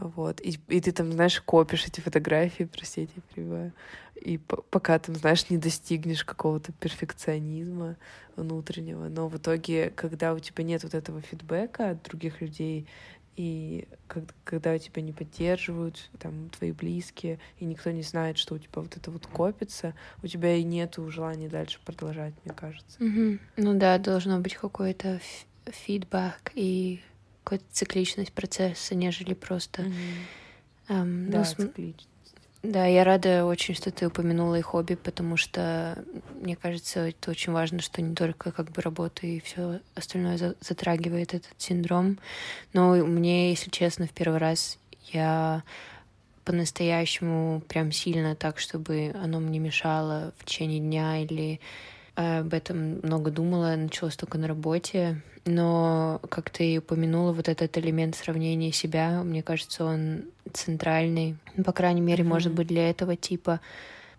Вот. 0.00 0.40
И, 0.40 0.58
и 0.68 0.80
ты 0.80 0.92
там, 0.92 1.12
знаешь, 1.12 1.40
копишь 1.40 1.86
эти 1.86 2.00
фотографии, 2.00 2.64
простите, 2.64 3.12
я 3.16 3.22
перебиваю. 3.34 3.72
И 4.14 4.38
пока 4.38 4.98
там, 4.98 5.14
знаешь, 5.14 5.48
не 5.50 5.58
достигнешь 5.58 6.24
какого-то 6.24 6.72
перфекционизма 6.72 7.96
внутреннего. 8.34 9.08
Но 9.08 9.28
в 9.28 9.36
итоге, 9.36 9.90
когда 9.90 10.34
у 10.34 10.38
тебя 10.38 10.64
нет 10.64 10.82
вот 10.82 10.94
этого 10.94 11.20
фидбэка 11.20 11.90
от 11.90 12.02
других 12.02 12.40
людей, 12.40 12.86
и 13.36 13.86
когда, 14.06 14.32
когда 14.44 14.78
тебя 14.78 15.02
не 15.02 15.12
поддерживают 15.12 16.10
там 16.18 16.48
твои 16.48 16.72
близкие, 16.72 17.38
и 17.58 17.66
никто 17.66 17.90
не 17.90 18.02
знает, 18.02 18.38
что 18.38 18.54
у 18.54 18.58
тебя 18.58 18.80
вот 18.80 18.96
это 18.96 19.10
вот 19.10 19.26
копится, 19.26 19.94
у 20.22 20.26
тебя 20.26 20.54
и 20.54 20.62
нету 20.62 21.08
желания 21.10 21.48
дальше 21.48 21.78
продолжать, 21.84 22.32
мне 22.44 22.54
кажется. 22.54 22.98
Mm-hmm. 22.98 23.40
Ну 23.58 23.78
да, 23.78 23.98
должно 23.98 24.40
быть 24.40 24.54
какой-то 24.54 25.20
фидбэк 25.66 26.52
и 26.54 27.02
какая-то 27.46 27.64
цикличность 27.70 28.32
процесса, 28.32 28.96
нежели 28.96 29.34
просто... 29.34 29.82
Mm-hmm. 29.82 29.94
Эм, 30.88 31.30
да, 31.30 31.38
ну, 31.38 31.44
цикличность. 31.44 32.08
Да, 32.64 32.84
я 32.86 33.04
рада 33.04 33.44
очень, 33.44 33.74
что 33.76 33.92
ты 33.92 34.08
упомянула 34.08 34.58
и 34.58 34.62
хобби, 34.62 34.94
потому 34.94 35.36
что 35.36 36.04
мне 36.40 36.56
кажется, 36.56 37.08
это 37.08 37.30
очень 37.30 37.52
важно, 37.52 37.80
что 37.80 38.02
не 38.02 38.16
только 38.16 38.50
как 38.50 38.72
бы 38.72 38.82
работа 38.82 39.24
и 39.24 39.38
все 39.38 39.78
остальное 39.94 40.56
затрагивает 40.60 41.34
этот 41.34 41.54
синдром. 41.58 42.18
Но 42.72 42.96
мне, 42.96 43.50
если 43.50 43.70
честно, 43.70 44.08
в 44.08 44.12
первый 44.12 44.38
раз 44.38 44.78
я 45.12 45.62
по-настоящему 46.44 47.62
прям 47.68 47.92
сильно 47.92 48.34
так, 48.34 48.58
чтобы 48.58 49.14
оно 49.14 49.38
мне 49.38 49.60
мешало 49.60 50.32
в 50.38 50.44
течение 50.44 50.80
дня 50.80 51.22
или 51.22 51.60
об 52.16 52.54
этом 52.54 53.00
много 53.02 53.30
думала, 53.30 53.76
началось 53.76 54.16
только 54.16 54.38
на 54.38 54.48
работе. 54.48 55.22
Но, 55.44 56.20
как 56.28 56.50
ты 56.50 56.78
упомянула, 56.78 57.32
вот 57.32 57.48
этот 57.48 57.78
элемент 57.78 58.16
сравнения 58.16 58.72
себя, 58.72 59.22
мне 59.22 59.42
кажется, 59.42 59.84
он 59.84 60.24
центральный. 60.52 61.36
По 61.64 61.72
крайней 61.72 62.00
мере, 62.00 62.24
mm-hmm. 62.24 62.28
может 62.28 62.52
быть, 62.52 62.66
для 62.66 62.90
этого 62.90 63.14
типа 63.14 63.60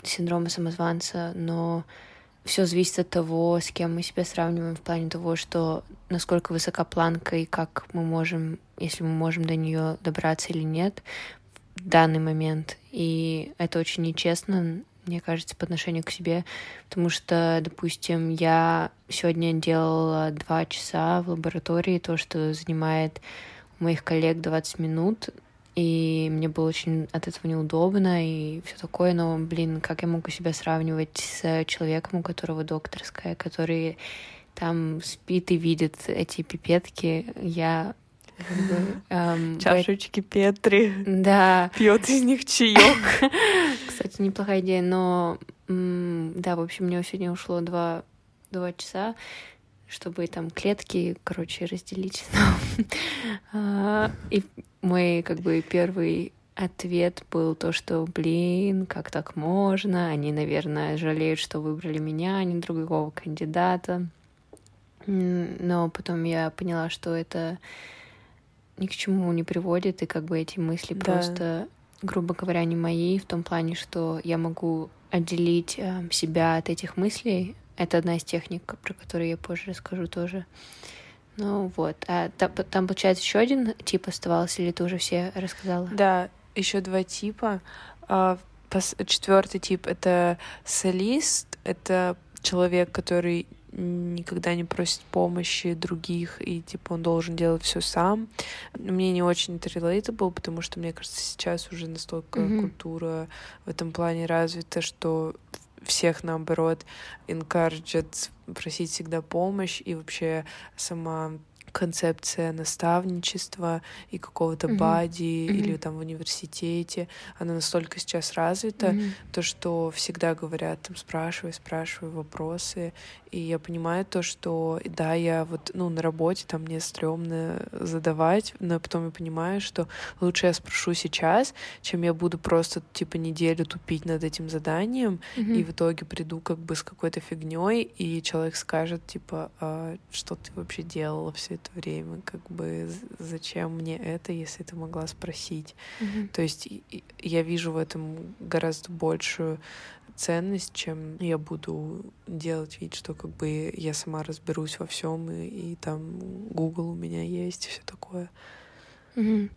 синдрома 0.03 0.49
самозванца, 0.49 1.33
но 1.35 1.83
все 2.45 2.65
зависит 2.65 2.99
от 2.99 3.09
того, 3.09 3.59
с 3.59 3.71
кем 3.71 3.95
мы 3.95 4.03
себя 4.03 4.23
сравниваем 4.23 4.75
в 4.75 4.81
плане 4.81 5.09
того, 5.09 5.35
что 5.35 5.83
насколько 6.09 6.53
высока 6.53 6.85
планка 6.85 7.35
и 7.35 7.45
как 7.45 7.87
мы 7.93 8.03
можем, 8.03 8.59
если 8.77 9.03
мы 9.03 9.09
можем 9.09 9.43
до 9.43 9.55
нее 9.55 9.97
добраться 10.01 10.53
или 10.53 10.63
нет 10.63 11.03
в 11.75 11.87
данный 11.87 12.19
момент. 12.19 12.77
И 12.91 13.53
это 13.57 13.79
очень 13.79 14.03
нечестно 14.03 14.81
мне 15.07 15.21
кажется, 15.21 15.55
по 15.55 15.65
отношению 15.65 16.03
к 16.03 16.11
себе, 16.11 16.45
потому 16.89 17.09
что, 17.09 17.59
допустим, 17.63 18.29
я 18.29 18.91
сегодня 19.09 19.53
делала 19.53 20.31
два 20.31 20.65
часа 20.65 21.21
в 21.21 21.29
лаборатории, 21.29 21.99
то, 21.99 22.17
что 22.17 22.53
занимает 22.53 23.21
у 23.79 23.85
моих 23.85 24.03
коллег 24.03 24.41
20 24.41 24.79
минут, 24.79 25.29
и 25.75 26.27
мне 26.31 26.49
было 26.49 26.67
очень 26.67 27.07
от 27.11 27.27
этого 27.27 27.47
неудобно 27.47 28.25
и 28.27 28.61
все 28.65 28.77
такое, 28.77 29.13
но, 29.13 29.37
блин, 29.37 29.79
как 29.79 30.01
я 30.01 30.07
могу 30.07 30.31
себя 30.31 30.51
сравнивать 30.51 31.17
с 31.17 31.65
человеком, 31.65 32.19
у 32.19 32.23
которого 32.23 32.63
докторская, 32.63 33.35
который 33.35 33.97
там 34.55 35.03
спит 35.03 35.51
и 35.51 35.57
видит 35.57 35.95
эти 36.07 36.41
пипетки, 36.41 37.27
я 37.39 37.93
Чашечки 39.59 40.19
Петри. 40.21 40.93
Да. 41.05 41.71
Пьет 41.75 42.09
из 42.09 42.23
них 42.23 42.45
чаек. 42.45 43.31
Кстати, 43.87 44.21
неплохая 44.21 44.59
идея, 44.61 44.81
но 44.81 45.37
да, 45.67 46.55
в 46.55 46.61
общем, 46.61 46.85
мне 46.85 47.03
сегодня 47.03 47.31
ушло 47.31 47.59
два, 47.61 48.03
два 48.51 48.71
часа, 48.73 49.15
чтобы 49.87 50.27
там 50.27 50.49
клетки, 50.49 51.17
короче, 51.23 51.65
разделить. 51.65 52.25
А, 53.53 54.11
и 54.29 54.43
мой, 54.81 55.21
как 55.23 55.39
бы, 55.39 55.61
первый 55.61 56.31
ответ 56.55 57.23
был 57.31 57.55
то, 57.55 57.71
что, 57.71 58.05
блин, 58.05 58.85
как 58.85 59.11
так 59.11 59.35
можно? 59.35 60.09
Они, 60.09 60.31
наверное, 60.31 60.97
жалеют, 60.97 61.39
что 61.39 61.59
выбрали 61.59 61.99
меня, 61.99 62.37
а 62.37 62.43
не 62.43 62.59
другого 62.59 63.11
кандидата. 63.11 64.07
Но 65.05 65.89
потом 65.89 66.23
я 66.23 66.49
поняла, 66.49 66.89
что 66.89 67.15
это 67.15 67.59
ни 68.77 68.87
к 68.87 68.91
чему 68.91 69.31
не 69.33 69.43
приводит, 69.43 70.01
и 70.01 70.05
как 70.05 70.25
бы 70.25 70.39
эти 70.39 70.59
мысли 70.59 70.93
да. 70.93 71.13
просто, 71.13 71.67
грубо 72.01 72.33
говоря, 72.33 72.63
не 72.63 72.75
мои, 72.75 73.19
в 73.19 73.25
том 73.25 73.43
плане, 73.43 73.75
что 73.75 74.19
я 74.23 74.37
могу 74.37 74.89
отделить 75.11 75.75
э, 75.77 76.07
себя 76.11 76.57
от 76.57 76.69
этих 76.69 76.97
мыслей. 76.97 77.55
Это 77.75 77.97
одна 77.97 78.17
из 78.17 78.23
техник, 78.23 78.75
про 78.81 78.93
которую 78.93 79.29
я 79.29 79.37
позже 79.37 79.63
расскажу 79.67 80.07
тоже. 80.07 80.45
Ну 81.37 81.71
вот. 81.75 81.95
А 82.07 82.29
там, 82.37 82.51
там 82.51 82.87
получается, 82.87 83.23
еще 83.23 83.39
один 83.39 83.73
тип 83.85 84.07
оставался, 84.07 84.61
или 84.61 84.71
ты 84.71 84.83
уже 84.83 84.97
все 84.97 85.31
рассказала? 85.35 85.87
Да, 85.87 86.29
еще 86.55 86.81
два 86.81 87.03
типа. 87.03 87.61
А, 88.07 88.37
Четвертый 89.05 89.59
тип 89.59 89.87
это 89.87 90.37
солист, 90.65 91.57
это 91.63 92.17
человек, 92.41 92.91
который 92.91 93.47
никогда 93.77 94.55
не 94.55 94.63
просит 94.63 95.01
помощи 95.11 95.73
других, 95.73 96.41
и, 96.41 96.61
типа, 96.61 96.93
он 96.93 97.03
должен 97.03 97.35
делать 97.35 97.63
все 97.63 97.79
сам. 97.79 98.27
Мне 98.77 99.11
не 99.13 99.21
очень 99.21 99.57
это 99.57 99.69
relatable, 99.69 100.31
потому 100.31 100.61
что, 100.61 100.79
мне 100.79 100.93
кажется, 100.93 101.21
сейчас 101.21 101.71
уже 101.71 101.87
настолько 101.87 102.39
mm-hmm. 102.39 102.61
культура 102.61 103.27
в 103.65 103.69
этом 103.69 103.91
плане 103.91 104.25
развита, 104.25 104.81
что 104.81 105.35
всех, 105.83 106.23
наоборот, 106.23 106.85
encouraged 107.27 108.29
просить 108.53 108.91
всегда 108.91 109.21
помощь, 109.21 109.81
и 109.85 109.93
вообще 109.93 110.45
сама 110.75 111.33
концепция 111.77 112.51
наставничества 112.53 113.83
и 114.09 114.17
какого-то 114.17 114.65
mm-hmm. 114.65 114.77
бади 114.77 115.23
mm-hmm. 115.23 115.53
или 115.53 115.77
там 115.77 115.97
в 115.97 115.99
университете, 115.99 117.07
она 117.37 117.53
настолько 117.53 117.99
сейчас 117.99 118.33
развита, 118.33 118.87
mm-hmm. 118.87 119.11
то 119.31 119.43
что 119.43 119.91
всегда 119.91 120.33
говорят 120.33 120.81
там 120.81 120.95
спрашивай, 120.95 121.53
спрашивай 121.53 122.09
вопросы, 122.09 122.93
и 123.29 123.39
я 123.39 123.59
понимаю 123.59 124.05
то, 124.05 124.23
что 124.23 124.79
да, 124.85 125.13
я 125.13 125.45
вот 125.45 125.69
ну 125.75 125.89
на 125.89 126.01
работе 126.01 126.45
там 126.47 126.63
мне 126.63 126.79
стрёмно 126.79 127.67
задавать, 127.71 128.55
но 128.59 128.79
потом 128.79 129.05
я 129.05 129.11
понимаю, 129.11 129.61
что 129.61 129.87
лучше 130.19 130.47
я 130.47 130.53
спрошу 130.53 130.95
сейчас, 130.95 131.53
чем 131.81 132.01
я 132.01 132.13
буду 132.15 132.39
просто 132.39 132.81
типа 132.93 133.17
неделю 133.17 133.65
тупить 133.65 134.05
над 134.05 134.23
этим 134.23 134.49
заданием 134.49 135.19
mm-hmm. 135.35 135.55
и 135.55 135.63
в 135.63 135.69
итоге 135.69 136.05
приду 136.05 136.39
как 136.39 136.57
бы 136.57 136.75
с 136.75 136.81
какой-то 136.81 137.19
фигней 137.19 137.83
и 137.83 138.21
человек 138.23 138.55
скажет 138.55 139.05
типа 139.05 139.51
а, 139.59 139.95
что 140.09 140.35
ты 140.35 140.51
вообще 140.55 140.81
делала 140.81 141.31
все 141.31 141.55
это 141.67 141.79
время, 141.79 142.21
как 142.23 142.41
бы 142.49 142.89
зачем 143.19 143.75
мне 143.75 143.97
это, 143.97 144.31
если 144.31 144.63
ты 144.63 144.75
могла 144.75 145.07
спросить. 145.07 145.75
Mm-hmm. 145.99 146.27
То 146.29 146.41
есть 146.41 146.67
я 147.19 147.41
вижу 147.43 147.71
в 147.71 147.77
этом 147.77 148.35
гораздо 148.39 148.91
большую 148.91 149.59
ценность, 150.15 150.73
чем 150.73 151.17
я 151.19 151.37
буду 151.37 152.05
делать 152.25 152.81
вид, 152.81 152.95
что 152.95 153.13
как 153.13 153.31
бы 153.31 153.71
я 153.75 153.93
сама 153.93 154.23
разберусь 154.23 154.79
во 154.79 154.87
всем 154.87 155.29
и, 155.29 155.45
и 155.45 155.75
там 155.75 156.19
Google 156.49 156.89
у 156.89 156.95
меня 156.95 157.23
есть 157.23 157.67
и 157.67 157.69
все 157.69 157.81
такое. 157.85 158.29
Mm-hmm. 159.15 159.49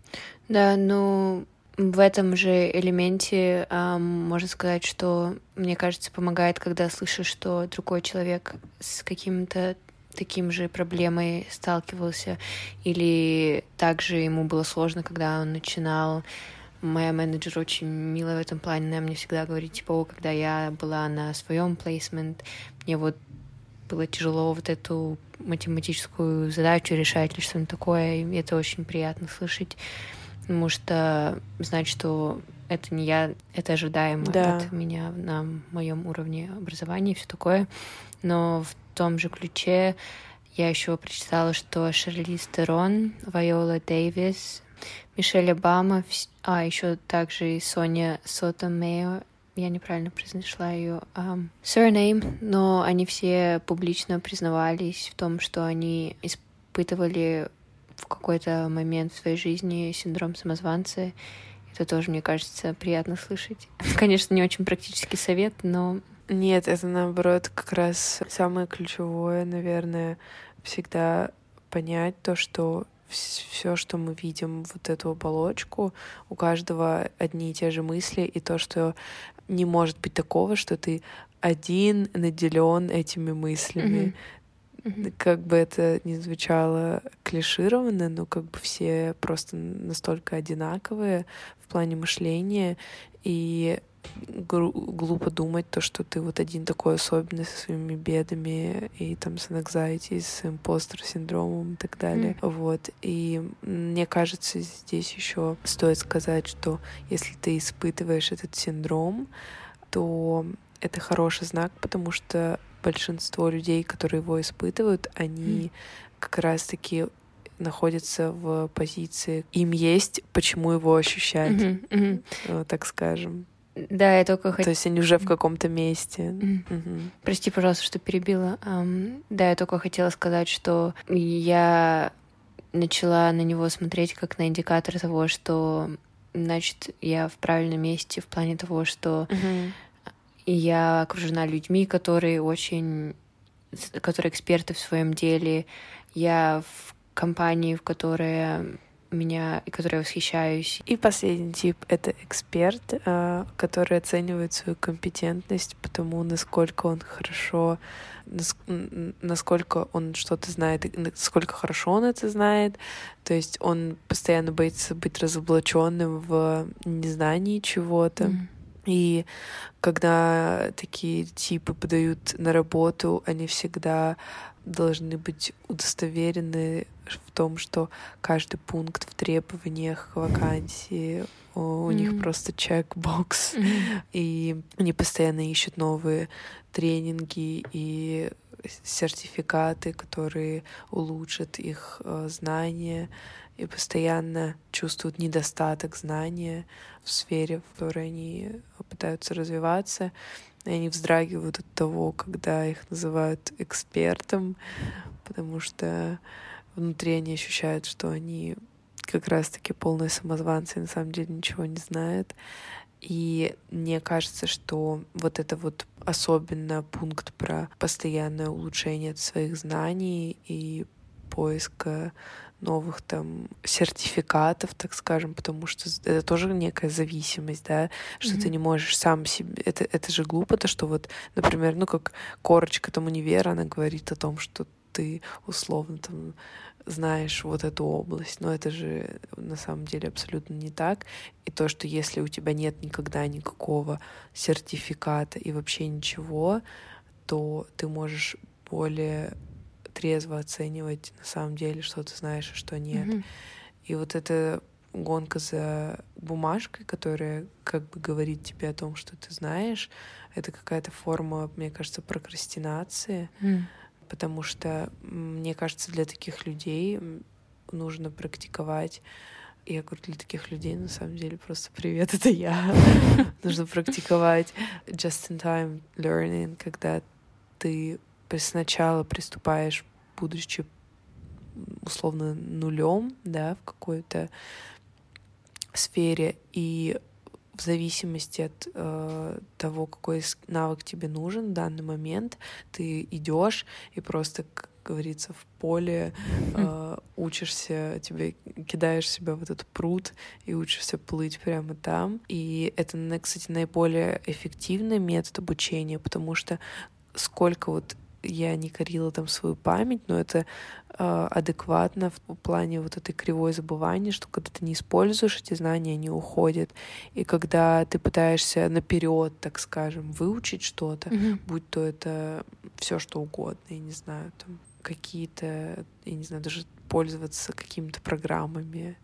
Да, 0.49 0.76
ну 0.76 1.47
в 1.76 1.99
этом 1.99 2.37
же 2.37 2.71
элементе 2.71 3.67
эм, 3.71 4.02
можно 4.02 4.49
сказать, 4.49 4.85
что 4.85 5.37
мне 5.57 5.76
кажется 5.76 6.11
помогает, 6.11 6.59
когда 6.59 6.90
слышишь, 6.90 7.26
что 7.26 7.67
другой 7.69 8.02
человек 8.02 8.55
с 8.81 9.02
каким-то 9.02 9.76
таким 10.14 10.50
же 10.50 10.69
проблемой 10.69 11.47
сталкивался, 11.50 12.38
или 12.85 13.64
также 13.76 14.17
ему 14.17 14.45
было 14.45 14.62
сложно, 14.62 15.02
когда 15.02 15.40
он 15.40 15.52
начинал. 15.52 16.23
Моя 16.83 17.12
менеджер 17.12 17.59
очень 17.59 17.87
милая 17.87 18.38
в 18.38 18.40
этом 18.40 18.59
плане, 18.59 18.88
она 18.88 19.00
мне 19.00 19.14
всегда 19.14 19.45
говорит, 19.45 19.73
типа, 19.73 19.93
о, 19.93 20.05
когда 20.05 20.31
я 20.31 20.73
была 20.81 21.09
на 21.09 21.35
своем 21.35 21.76
плейсмент, 21.76 22.43
мне 22.87 22.97
вот 22.97 23.17
было 23.88 24.07
тяжело 24.07 24.55
вот 24.55 24.69
эту 24.69 25.19
математическую 25.38 26.50
задачу 26.50 26.95
решать 26.95 27.35
или 27.35 27.40
что-нибудь 27.40 27.71
такое, 27.71 28.17
и 28.17 28.35
это 28.37 28.57
очень 28.57 28.85
приятно 28.85 29.29
слышать, 29.29 29.76
потому 30.43 30.69
что 30.69 31.40
знать, 31.59 31.87
что 31.87 32.40
это 32.71 32.95
не 32.95 33.05
я, 33.05 33.35
это 33.53 33.73
ожидаемо 33.73 34.25
да. 34.27 34.59
от 34.59 34.73
меня 34.73 35.11
на 35.11 35.45
моем 35.73 36.07
уровне 36.07 36.50
образования 36.57 37.12
и 37.12 37.15
все 37.15 37.27
такое. 37.27 37.67
Но 38.23 38.62
в 38.62 38.75
том 38.95 39.19
же 39.19 39.29
ключе 39.29 39.97
я 40.55 40.69
еще 40.69 40.97
прочитала, 40.97 41.53
что 41.53 41.93
Шерли 41.93 42.37
Стерон, 42.37 43.12
Вайола 43.27 43.81
Дэвис, 43.85 44.62
Мишель 45.17 45.50
Обама, 45.50 46.05
а 46.43 46.65
еще 46.65 46.97
также 47.09 47.57
и 47.57 47.61
Соня 47.61 48.21
Сотомео, 48.25 49.23
я 49.57 49.69
неправильно 49.69 50.11
произнесла 50.11 50.71
ее 50.71 51.03
um, 51.15 51.49
surname, 51.62 52.39
но 52.41 52.83
они 52.83 53.05
все 53.05 53.61
публично 53.67 54.21
признавались 54.21 55.11
в 55.12 55.17
том, 55.17 55.41
что 55.41 55.67
они 55.67 56.17
испытывали 56.23 57.49
в 57.97 58.07
какой-то 58.07 58.69
момент 58.71 59.12
в 59.12 59.19
своей 59.19 59.37
жизни 59.37 59.93
синдром 59.93 60.35
самозванца. 60.37 61.12
Это 61.75 61.85
тоже, 61.85 62.11
мне 62.11 62.23
кажется, 62.23 62.75
приятно 62.75 63.17
слышать. 63.17 63.69
Конечно, 63.97 64.35
не 64.35 64.43
очень 64.43 64.65
практический 64.65 65.17
совет, 65.17 65.55
но 65.62 66.00
нет, 66.29 66.69
это 66.69 66.87
наоборот 66.87 67.50
как 67.53 67.73
раз 67.73 68.21
самое 68.29 68.67
ключевое, 68.67 69.45
наверное, 69.45 70.17
всегда 70.62 71.31
понять 71.71 72.15
то, 72.23 72.37
что 72.37 72.87
все, 73.09 73.75
что 73.75 73.99
мы 73.99 74.15
видим, 74.15 74.62
вот 74.73 74.89
эту 74.89 75.11
оболочку, 75.11 75.93
у 76.29 76.37
каждого 76.37 77.11
одни 77.19 77.50
и 77.50 77.55
те 77.55 77.73
же 77.73 77.83
мысли, 77.83 78.23
и 78.23 78.39
то, 78.39 78.59
что 78.59 78.95
не 79.49 79.65
может 79.65 79.99
быть 79.99 80.15
такого, 80.15 80.55
что 80.55 80.77
ты 80.77 81.03
один 81.41 82.09
наделен 82.15 82.91
этими 82.91 83.33
мыслями. 83.33 83.99
Mm-hmm. 83.99 84.15
Как 85.17 85.41
бы 85.41 85.57
это 85.57 86.01
ни 86.05 86.15
звучало 86.15 87.03
клишированно, 87.23 88.09
но 88.09 88.27
как 88.27 88.45
бы 88.45 88.59
все 88.61 89.15
просто 89.21 89.57
настолько 89.57 90.37
одинаковые 90.37 91.27
в 91.61 91.69
плане 91.69 91.97
мышления, 91.97 92.77
и 93.23 93.81
глупо 94.27 95.31
думать 95.31 95.69
то, 95.71 95.81
что 95.81 96.05
ты 96.05 96.21
вот 96.21 96.41
один 96.41 96.65
такой 96.65 96.95
особенный 96.95 97.45
со 97.45 97.57
своими 97.57 97.95
бедами 97.95 98.91
и 98.99 99.15
там 99.15 99.39
с 99.39 99.49
anxiety, 99.49 100.21
с 100.21 100.45
импостер 100.45 101.03
синдромом 101.03 101.75
и 101.75 101.77
так 101.77 101.99
далее. 101.99 102.37
Mm. 102.41 102.51
Вот. 102.51 102.91
И 103.03 103.43
мне 103.63 104.07
кажется, 104.07 104.61
здесь 104.61 105.13
еще 105.13 105.57
стоит 105.65 105.99
сказать, 105.99 106.47
что 106.47 106.81
если 107.09 107.35
ты 107.41 107.59
испытываешь 107.59 108.33
этот 108.33 108.55
синдром, 108.55 109.29
то 109.91 110.47
это 110.81 111.01
хороший 111.01 111.47
знак, 111.47 111.73
потому 111.81 112.11
что 112.11 112.59
большинство 112.82 113.49
людей, 113.49 113.82
которые 113.82 114.21
его 114.21 114.40
испытывают, 114.40 115.10
они 115.14 115.66
mm. 115.66 115.71
как 116.19 116.38
раз-таки 116.38 117.06
находятся 117.58 118.32
в 118.32 118.69
позиции, 118.69 119.45
им 119.52 119.73
есть, 119.73 120.23
почему 120.32 120.73
его 120.73 120.95
ощущать, 120.95 121.52
mm-hmm, 121.52 121.88
mm-hmm. 121.88 122.64
так 122.64 122.86
скажем. 122.86 123.47
Да, 123.76 124.19
я 124.19 124.25
только 124.25 124.50
хотела... 124.50 124.64
То 124.64 124.71
есть 124.71 124.86
они 124.86 125.00
уже 125.00 125.19
в 125.19 125.26
каком-то 125.26 125.69
месте. 125.69 126.23
Mm. 126.23 126.60
Угу. 126.69 127.00
Прости, 127.23 127.50
пожалуйста, 127.50 127.84
что 127.84 127.99
перебила. 127.99 128.58
Um, 128.62 129.23
да, 129.30 129.50
я 129.50 129.56
только 129.56 129.78
хотела 129.78 130.10
сказать, 130.10 130.49
что 130.49 130.95
я 131.08 132.12
начала 132.73 133.30
на 133.32 133.43
него 133.43 133.69
смотреть 133.69 134.14
как 134.14 134.38
на 134.38 134.49
индикатор 134.49 134.99
того, 134.99 135.28
что 135.28 135.90
значит 136.34 136.95
я 137.00 137.28
в 137.28 137.34
правильном 137.34 137.80
месте 137.80 138.21
в 138.21 138.26
плане 138.26 138.56
того, 138.56 138.84
что 138.84 139.28
mm-hmm. 139.30 139.71
Я 140.47 141.03
окружена 141.03 141.47
людьми, 141.47 141.87
которые 141.87 142.43
очень, 142.43 143.15
которые 144.00 144.31
эксперты 144.31 144.75
в 144.75 144.79
своем 144.79 145.15
деле. 145.15 145.67
Я 146.15 146.63
в 146.67 146.95
компании, 147.15 147.75
в 147.75 147.83
которой 147.83 148.79
меня, 149.11 149.63
и 149.67 149.71
которой 149.71 149.97
я 149.97 150.00
восхищаюсь. 150.00 150.83
И 150.87 150.97
последний 150.97 151.53
тип— 151.53 151.76
это 151.89 152.13
эксперт, 152.23 152.83
э, 153.05 153.45
который 153.57 153.99
оценивает 153.99 154.53
свою 154.53 154.76
компетентность 154.76 155.76
по 155.76 155.89
тому, 155.89 156.23
насколько 156.23 156.87
он 156.87 157.00
хорошо, 157.00 157.79
насколько 158.26 159.89
он 159.93 160.15
что-то 160.15 160.50
знает, 160.50 160.97
насколько 160.97 161.55
хорошо 161.55 161.93
он 161.93 162.05
это 162.05 162.29
знает. 162.29 162.79
То 163.25 163.35
есть 163.35 163.57
он 163.61 163.97
постоянно 164.07 164.53
боится 164.53 164.95
быть 164.95 165.19
разоблаченным 165.19 166.21
в 166.21 166.69
незнании 166.85 167.59
чего-то. 167.59 168.25
Mm. 168.25 168.47
И 168.91 169.25
когда 169.81 170.73
такие 170.76 171.25
типы 171.25 171.75
подают 171.75 172.35
на 172.39 172.53
работу, 172.53 173.23
они 173.26 173.47
всегда 173.47 174.17
должны 174.65 175.17
быть 175.17 175.53
удостоверены 175.69 176.87
в 177.07 177.31
том, 177.33 177.57
что 177.57 177.89
каждый 178.21 178.59
пункт 178.59 179.09
в 179.09 179.15
требованиях 179.15 180.11
вакансии 180.15 181.25
у 181.55 181.61
mm-hmm. 181.61 181.95
них 181.95 182.21
просто 182.21 182.53
чек-бокс, 182.53 183.55
mm-hmm. 183.55 184.03
и 184.13 184.61
они 184.76 184.93
постоянно 184.93 185.50
ищут 185.50 185.76
новые 185.76 186.29
тренинги 186.73 187.65
и 187.73 188.31
сертификаты, 188.85 189.93
которые 189.93 190.63
улучшат 190.91 191.59
их 191.59 192.03
э, 192.05 192.29
знания, 192.31 193.09
и 193.61 193.67
постоянно 193.67 194.57
чувствуют 194.73 195.19
недостаток 195.19 195.95
знания 195.95 196.67
в 197.05 197.11
сфере, 197.11 197.61
в 197.61 197.79
которой 197.79 198.07
они 198.07 198.63
пытаются 198.89 199.35
развиваться. 199.35 200.13
И 200.65 200.71
они 200.71 200.89
вздрагивают 200.89 201.59
от 201.59 201.67
того, 201.75 202.13
когда 202.13 202.67
их 202.67 202.89
называют 202.91 203.53
экспертом, 203.59 204.57
потому 205.25 205.61
что 205.61 206.19
внутри 206.75 207.13
они 207.13 207.35
ощущают, 207.35 207.85
что 207.85 208.09
они 208.09 208.57
как 209.03 209.29
раз-таки 209.29 209.75
полные 209.75 210.09
самозванцы 210.09 210.79
и 210.79 210.83
на 210.83 210.87
самом 210.87 211.13
деле 211.13 211.35
ничего 211.35 211.67
не 211.67 211.77
знают. 211.77 212.35
И 213.03 213.57
мне 213.71 214.01
кажется, 214.01 214.47
что 214.47 215.03
вот 215.13 215.39
это 215.39 215.57
вот 215.57 215.87
особенно 216.07 216.83
пункт 216.83 217.35
про 217.35 217.69
постоянное 217.79 218.49
улучшение 218.49 219.15
своих 219.17 219.57
знаний 219.57 220.39
и 220.47 220.87
поиска 221.31 222.13
новых 222.61 223.03
там 223.03 223.49
сертификатов, 223.65 224.75
так 224.75 224.95
скажем, 224.95 225.35
потому 225.35 225.67
что 225.67 225.89
это 226.05 226.23
тоже 226.23 226.53
некая 226.53 226.91
зависимость, 226.91 227.65
да, 227.67 227.91
что 228.19 228.35
mm-hmm. 228.35 228.41
ты 228.41 228.49
не 228.51 228.59
можешь 228.59 228.97
сам 228.97 229.27
себе... 229.27 229.63
Это, 229.65 229.85
это 229.85 230.13
же 230.13 230.25
глупо, 230.25 230.57
то, 230.57 230.69
что 230.69 230.87
вот, 230.87 231.09
например, 231.35 231.75
ну, 231.77 231.87
как 231.87 232.13
корочка 232.43 232.91
там 232.91 233.07
универа, 233.07 233.51
она 233.51 233.65
говорит 233.65 234.13
о 234.13 234.17
том, 234.17 234.39
что 234.39 234.67
ты 234.93 235.23
условно 235.47 235.99
там 235.99 236.35
знаешь 236.87 237.45
вот 237.45 237.65
эту 237.65 237.85
область, 237.85 238.41
но 238.41 238.53
это 238.53 238.71
же 238.71 239.21
на 239.37 239.57
самом 239.57 239.87
деле 239.87 240.09
абсолютно 240.09 240.55
не 240.55 240.71
так. 240.71 241.07
И 241.45 241.51
то, 241.51 241.69
что 241.69 241.87
если 241.87 242.21
у 242.21 242.29
тебя 242.29 242.53
нет 242.53 242.83
никогда 242.83 243.27
никакого 243.27 244.01
сертификата 244.35 245.39
и 245.39 245.53
вообще 245.53 245.87
ничего, 245.87 246.63
то 247.27 247.67
ты 247.77 247.87
можешь 247.87 248.37
более 248.69 249.37
трезво 249.91 250.39
оценивать 250.39 251.13
на 251.19 251.25
самом 251.25 251.57
деле, 251.57 251.83
что 251.83 252.03
ты 252.03 252.15
знаешь, 252.17 252.50
а 252.53 252.57
что 252.57 252.79
нет. 252.79 253.07
Мгм. 253.07 253.25
И 253.85 253.95
вот 253.95 254.15
эта 254.15 254.63
гонка 254.93 255.39
за 255.39 256.05
бумажкой, 256.17 256.85
которая 256.85 257.47
как 257.65 257.89
бы 257.91 258.00
говорит 258.00 258.43
тебе 258.43 258.69
о 258.71 258.75
том, 258.75 258.97
что 258.97 259.17
ты 259.17 259.33
знаешь, 259.33 259.89
это 260.35 260.53
какая-то 260.53 260.91
форма, 260.91 261.50
мне 261.57 261.71
кажется, 261.71 262.03
прокрастинации, 262.03 263.31
М. 263.41 263.69
потому 264.09 264.43
что, 264.43 264.93
мне 265.03 265.55
кажется, 265.55 265.93
для 265.93 266.05
таких 266.05 266.47
людей 266.47 266.99
нужно 267.73 268.11
практиковать 268.11 269.03
я 269.67 269.83
говорю, 269.83 270.03
для 270.05 270.15
таких 270.15 270.50
людей, 270.50 270.75
на 270.75 270.89
самом 270.89 271.17
деле, 271.17 271.37
просто 271.37 271.71
привет, 271.71 272.15
это 272.15 272.29
я. 272.31 272.75
Нужно 273.43 273.67
практиковать 273.67 274.53
just-in-time 274.87 275.81
learning, 275.97 276.57
когда 276.57 277.03
ты 277.59 278.00
сначала 278.38 279.04
приступаешь, 279.04 279.84
будучи 280.16 280.64
условно 281.82 282.34
нулем, 282.34 283.14
да, 283.25 283.56
в 283.56 283.64
какой-то 283.64 284.30
сфере, 285.75 286.36
и 286.52 286.99
в 287.60 287.62
зависимости 287.62 288.43
от 288.43 288.69
э, 288.75 289.38
того, 289.58 289.86
какой 289.86 290.23
навык 290.47 290.82
тебе 290.82 291.08
нужен 291.08 291.50
в 291.50 291.52
данный 291.52 291.82
момент, 291.82 292.38
ты 292.73 293.02
идешь 293.10 293.66
и 293.93 294.00
просто, 294.00 294.45
как 294.54 294.71
говорится, 294.82 295.34
в 295.34 295.47
поле 295.60 296.14
э, 296.54 296.97
учишься, 297.16 298.00
тебе 298.02 298.32
кидаешь 298.66 299.08
себя 299.08 299.34
в 299.34 299.43
этот 299.43 299.66
пруд 299.66 300.14
и 300.47 300.54
учишься 300.54 300.97
плыть 300.97 301.38
прямо 301.38 301.75
там. 301.75 302.21
И 302.28 302.73
это, 302.76 302.97
кстати, 303.21 303.50
наиболее 303.50 304.23
эффективный 304.26 304.99
метод 304.99 305.40
обучения, 305.40 305.99
потому 305.99 306.34
что 306.34 306.58
сколько 307.14 307.71
вот 307.71 307.95
я 308.23 308.56
не 308.56 308.69
корила 308.69 309.11
там 309.11 309.28
свою 309.28 309.56
память, 309.56 310.02
но 310.09 310.19
это 310.19 310.45
э, 310.99 311.28
адекватно 311.30 312.11
в 312.11 312.35
плане 312.37 312.80
вот 312.80 312.97
этой 312.97 313.13
кривой 313.13 313.52
забывания, 313.52 314.13
что 314.13 314.28
когда 314.28 314.50
ты 314.50 314.65
не 314.65 314.73
используешь 314.75 315.39
эти 315.39 315.54
знания, 315.54 315.95
они 315.95 316.11
уходят. 316.11 316.71
И 317.15 317.25
когда 317.25 317.85
ты 317.85 317.99
пытаешься 317.99 318.69
наперед, 318.69 319.33
так 319.41 319.59
скажем, 319.59 320.13
выучить 320.13 320.63
что-то, 320.63 321.11
Мгм. 321.13 321.41
будь 321.47 321.69
то 321.71 321.80
это 321.85 322.45
все 322.76 322.99
что 322.99 323.21
угодно, 323.21 323.59
я 323.69 323.78
не 323.78 323.93
знаю, 323.93 324.33
там 324.39 324.59
какие-то, 324.83 325.85
я 326.04 326.15
не 326.15 326.25
знаю, 326.25 326.43
даже 326.43 326.65
пользоваться 326.89 327.52
какими-то 327.52 328.00
программами, 328.00 328.97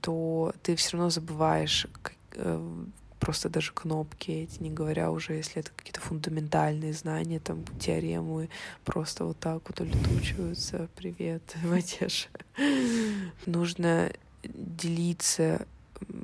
то 0.00 0.52
ты 0.62 0.76
все 0.76 0.96
равно 0.96 1.10
забываешь 1.10 1.86
как- 2.02 2.14
э, 2.34 2.84
просто 3.18 3.48
даже 3.48 3.72
кнопки 3.72 4.30
эти, 4.30 4.62
не 4.62 4.70
говоря 4.70 5.10
уже, 5.10 5.34
если 5.34 5.60
это 5.60 5.70
какие-то 5.74 6.00
фундаментальные 6.00 6.92
знания, 6.92 7.40
там 7.40 7.64
теоремы 7.78 8.48
просто 8.84 9.24
вот 9.24 9.38
так 9.38 9.62
вот 9.68 9.80
улетучиваются. 9.80 10.88
Привет, 10.96 11.42
Матеша. 11.64 12.28
Нужно 13.46 14.10
делиться 14.42 15.66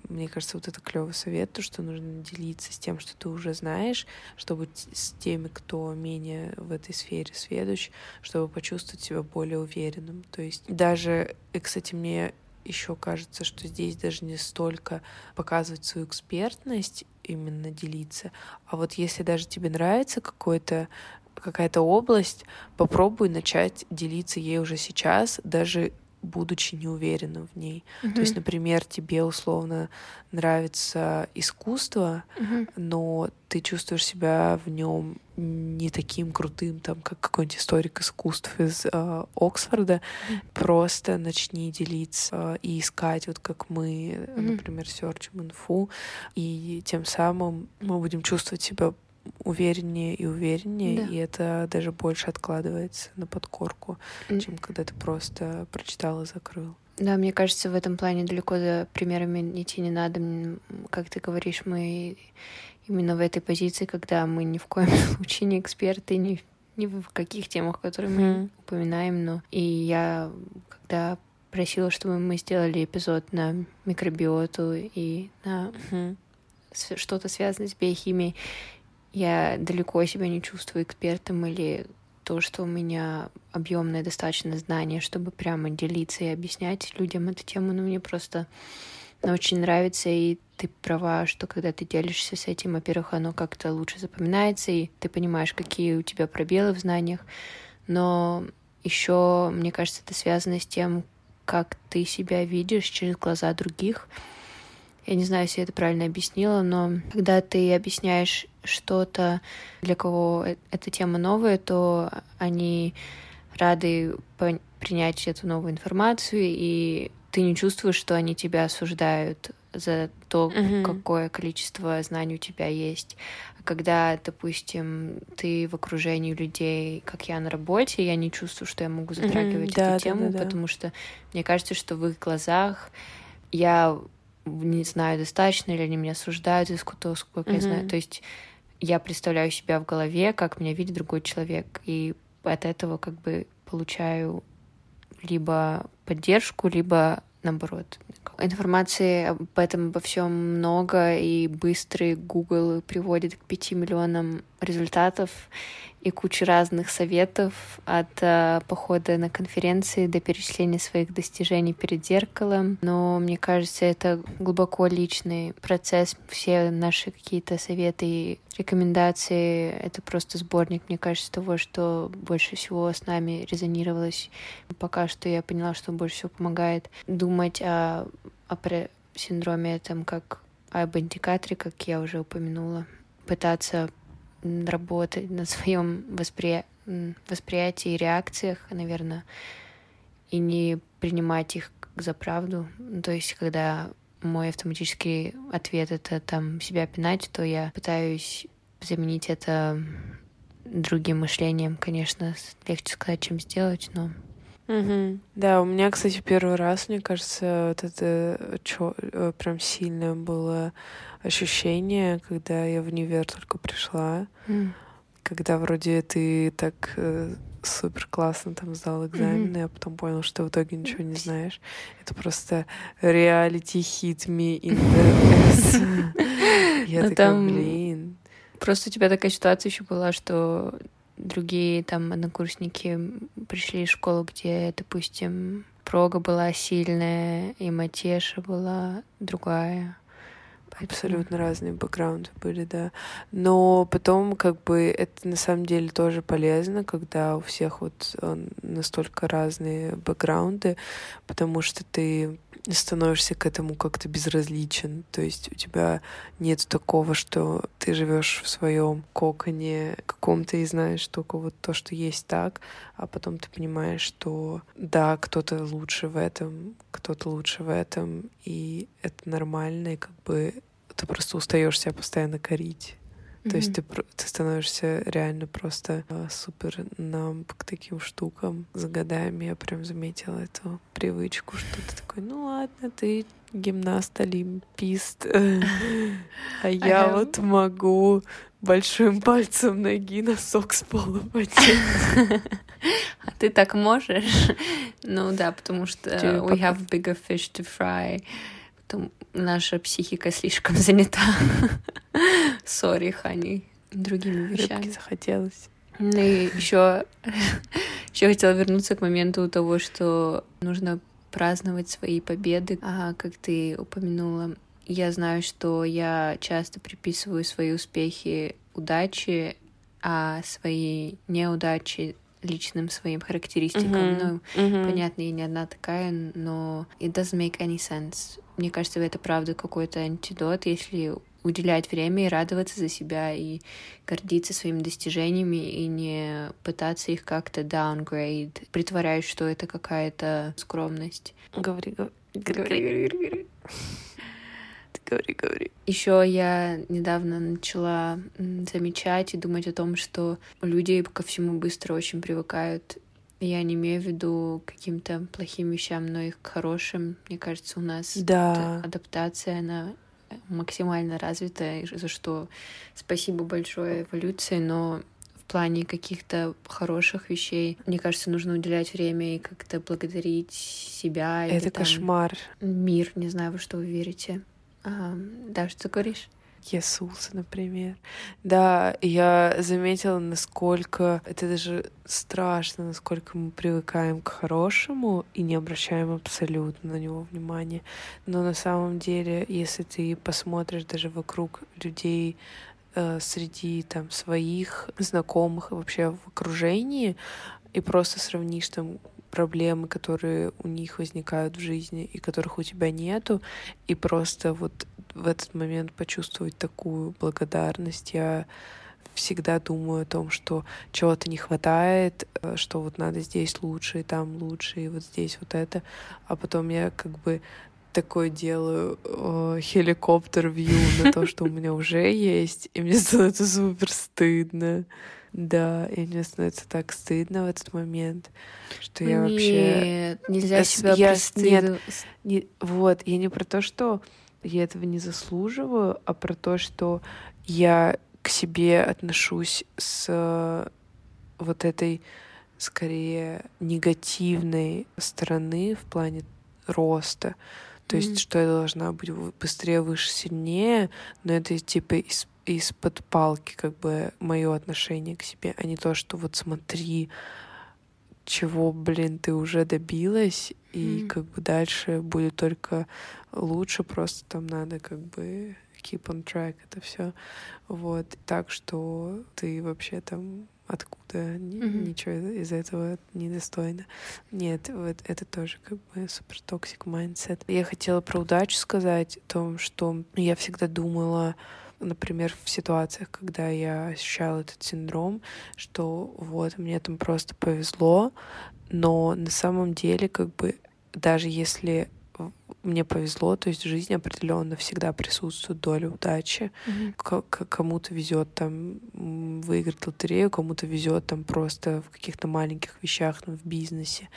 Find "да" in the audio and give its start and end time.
51.01-51.07, 56.97-57.17, 129.75-129.87, 129.91-129.95, 130.31-130.39, 130.39-130.45, 205.35-205.61, 242.65-242.91, 264.77-265.17, 295.33-295.53, 358.17-358.81, 374.85-375.69, 378.43-378.97, 425.35-425.87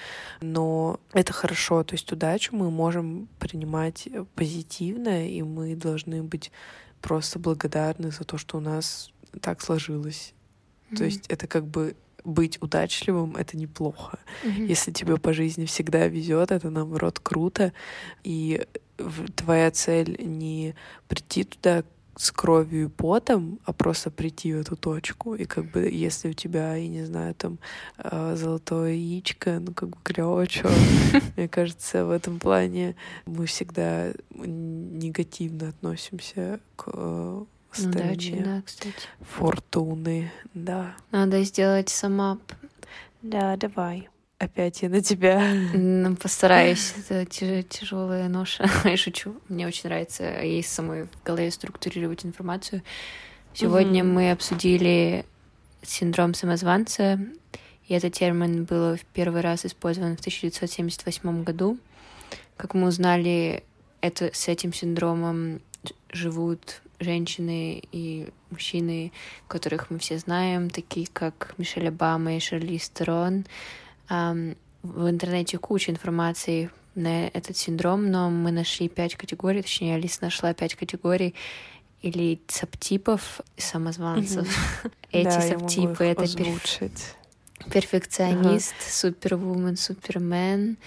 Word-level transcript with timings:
Но 0.41 0.99
это 1.13 1.33
хорошо, 1.33 1.83
то 1.83 1.93
есть 1.93 2.11
удачу 2.11 2.55
мы 2.55 2.71
можем 2.71 3.27
принимать 3.39 4.07
позитивно, 4.35 5.27
и 5.27 5.41
мы 5.41 5.75
должны 5.75 6.23
быть 6.23 6.51
просто 7.01 7.39
благодарны 7.39 8.11
за 8.11 8.23
то, 8.23 8.37
что 8.37 8.57
у 8.57 8.61
нас 8.61 9.11
так 9.41 9.61
сложилось. 9.61 10.33
Mm-hmm. 10.89 10.97
То 10.97 11.03
есть 11.03 11.27
это 11.27 11.47
как 11.47 11.65
бы 11.65 11.95
быть 12.23 12.61
удачливым— 12.61 13.35
это 13.37 13.55
неплохо. 13.57 14.19
Mm-hmm. 14.43 14.65
Если 14.65 14.91
тебе 14.91 15.17
по 15.17 15.33
жизни 15.33 15.65
всегда 15.65 16.07
везет, 16.07 16.51
это 16.51 16.69
наоборот 16.69 17.19
круто. 17.19 17.71
И 18.23 18.65
твоя 19.35 19.71
цель 19.71 20.17
не 20.19 20.75
прийти 21.07 21.43
туда 21.43 21.83
с 22.17 22.31
кровью 22.31 22.85
и 22.85 22.89
потом, 22.89 23.59
а 23.65 23.73
просто 23.73 24.11
прийти 24.11 24.53
в 24.53 24.59
эту 24.59 24.75
точку. 24.75 25.35
И 25.35 25.45
как 25.45 25.71
бы 25.71 25.89
если 25.89 26.29
у 26.29 26.33
тебя, 26.33 26.75
я 26.75 26.87
не 26.87 27.05
знаю, 27.05 27.33
там 27.35 27.59
э, 27.97 28.35
золотое 28.35 28.93
яичко, 28.93 29.59
ну 29.59 29.73
как 29.73 29.89
бы 29.89 29.97
клево, 30.03 30.45
чё. 30.47 30.69
Мне 31.37 31.47
кажется, 31.47 32.05
в 32.05 32.11
этом 32.11 32.39
плане 32.39 32.95
мы 33.25 33.45
всегда 33.45 34.11
негативно 34.31 35.69
относимся 35.69 36.59
к 36.75 36.89
э, 36.93 37.45
Удачи, 37.79 38.41
да, 38.43 38.61
кстати. 38.65 38.95
Фортуны, 39.21 40.31
да. 40.53 40.95
Надо 41.11 41.43
сделать 41.43 41.89
самап. 41.89 42.39
Да, 43.21 43.55
давай. 43.55 44.09
Опять 44.39 44.83
я 44.83 44.89
на 44.89 45.01
тебя. 45.01 45.51
Ну, 45.73 46.15
постараюсь. 46.15 46.93
Это 47.09 47.25
тяжелая 47.63 48.29
ноша. 48.29 48.69
Я 48.83 48.95
шучу. 48.95 49.35
Мне 49.49 49.65
очень 49.65 49.89
нравится 49.89 50.25
ей 50.43 50.63
самой 50.63 51.05
в 51.05 51.23
голове 51.23 51.49
структурировать 51.49 52.23
информацию. 52.23 52.83
Сегодня 53.55 54.03
mm-hmm. 54.03 54.13
мы 54.13 54.31
обсудили 54.31 55.25
синдром 55.81 56.35
самозванца. 56.35 57.19
И 57.87 57.95
этот 57.95 58.13
термин 58.13 58.65
был 58.65 58.97
в 58.97 59.05
первый 59.05 59.41
раз 59.41 59.65
использован 59.65 60.15
в 60.15 60.19
1978 60.19 61.43
году. 61.43 61.79
Как 62.57 62.75
мы 62.75 62.89
узнали, 62.89 63.63
это, 64.01 64.29
с 64.33 64.47
этим 64.47 64.71
синдромом 64.71 65.61
живут 66.11 66.81
женщины 66.99 67.81
и 67.91 68.29
мужчины, 68.51 69.11
которых 69.47 69.89
мы 69.89 69.97
все 69.97 70.19
знаем, 70.19 70.69
такие 70.69 71.07
как 71.11 71.55
Мишель 71.57 71.87
Обама 71.87 72.35
и 72.35 72.39
Шарли 72.39 72.77
Стерон. 72.77 73.45
В 74.09 75.09
интернете 75.09 75.57
куча 75.57 75.91
информации 75.91 76.69
на 76.95 77.27
этот 77.27 77.57
синдром, 77.57 78.09
но 78.09 78.29
мы 78.29 78.51
нашли 78.51 78.89
пять 78.89 79.15
категорий, 79.15 79.61
точнее, 79.61 79.95
Алиса 79.95 80.19
нашла 80.21 80.53
пять 80.53 80.75
категорий 80.75 81.35
или 82.01 82.39
сабтипов 82.47 83.41
самозванцев. 83.57 84.47
Mm-hmm. 84.47 84.91
Эти 85.11 85.25
да, 85.25 85.41
сабтипы— 85.41 86.03
это 86.05 86.35
перф... 86.35 86.91
перфекционист, 87.71 88.75
супервумен, 88.81 89.77
супермен, 89.77 90.77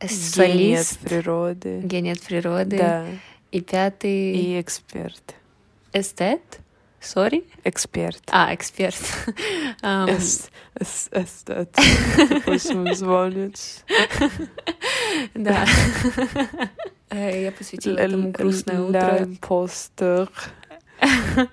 солист. 0.00 0.36
Гений 0.36 0.76
от 0.76 0.98
природы. 0.98 1.80
Гений 1.82 2.12
от 2.12 2.20
природы. 2.20 2.78
Да. 2.78 3.06
И 3.52 3.60
пятый... 3.60 4.32
И 4.34 4.60
эксперт. 4.60 5.34
Эстет? 5.92 6.60
Сори? 7.06 7.44
Эксперт. 7.62 8.20
А, 8.30 8.52
эксперт. 8.52 9.00
Эстет. 10.74 11.70
Такой 12.28 12.58
самозванец. 12.58 13.84
Да. 15.34 15.64
Я 17.10 17.52
посвятила 17.52 17.96
этому 17.98 18.30
грустное 18.32 18.80
утро. 18.82 19.22
Импостер. 19.22 20.28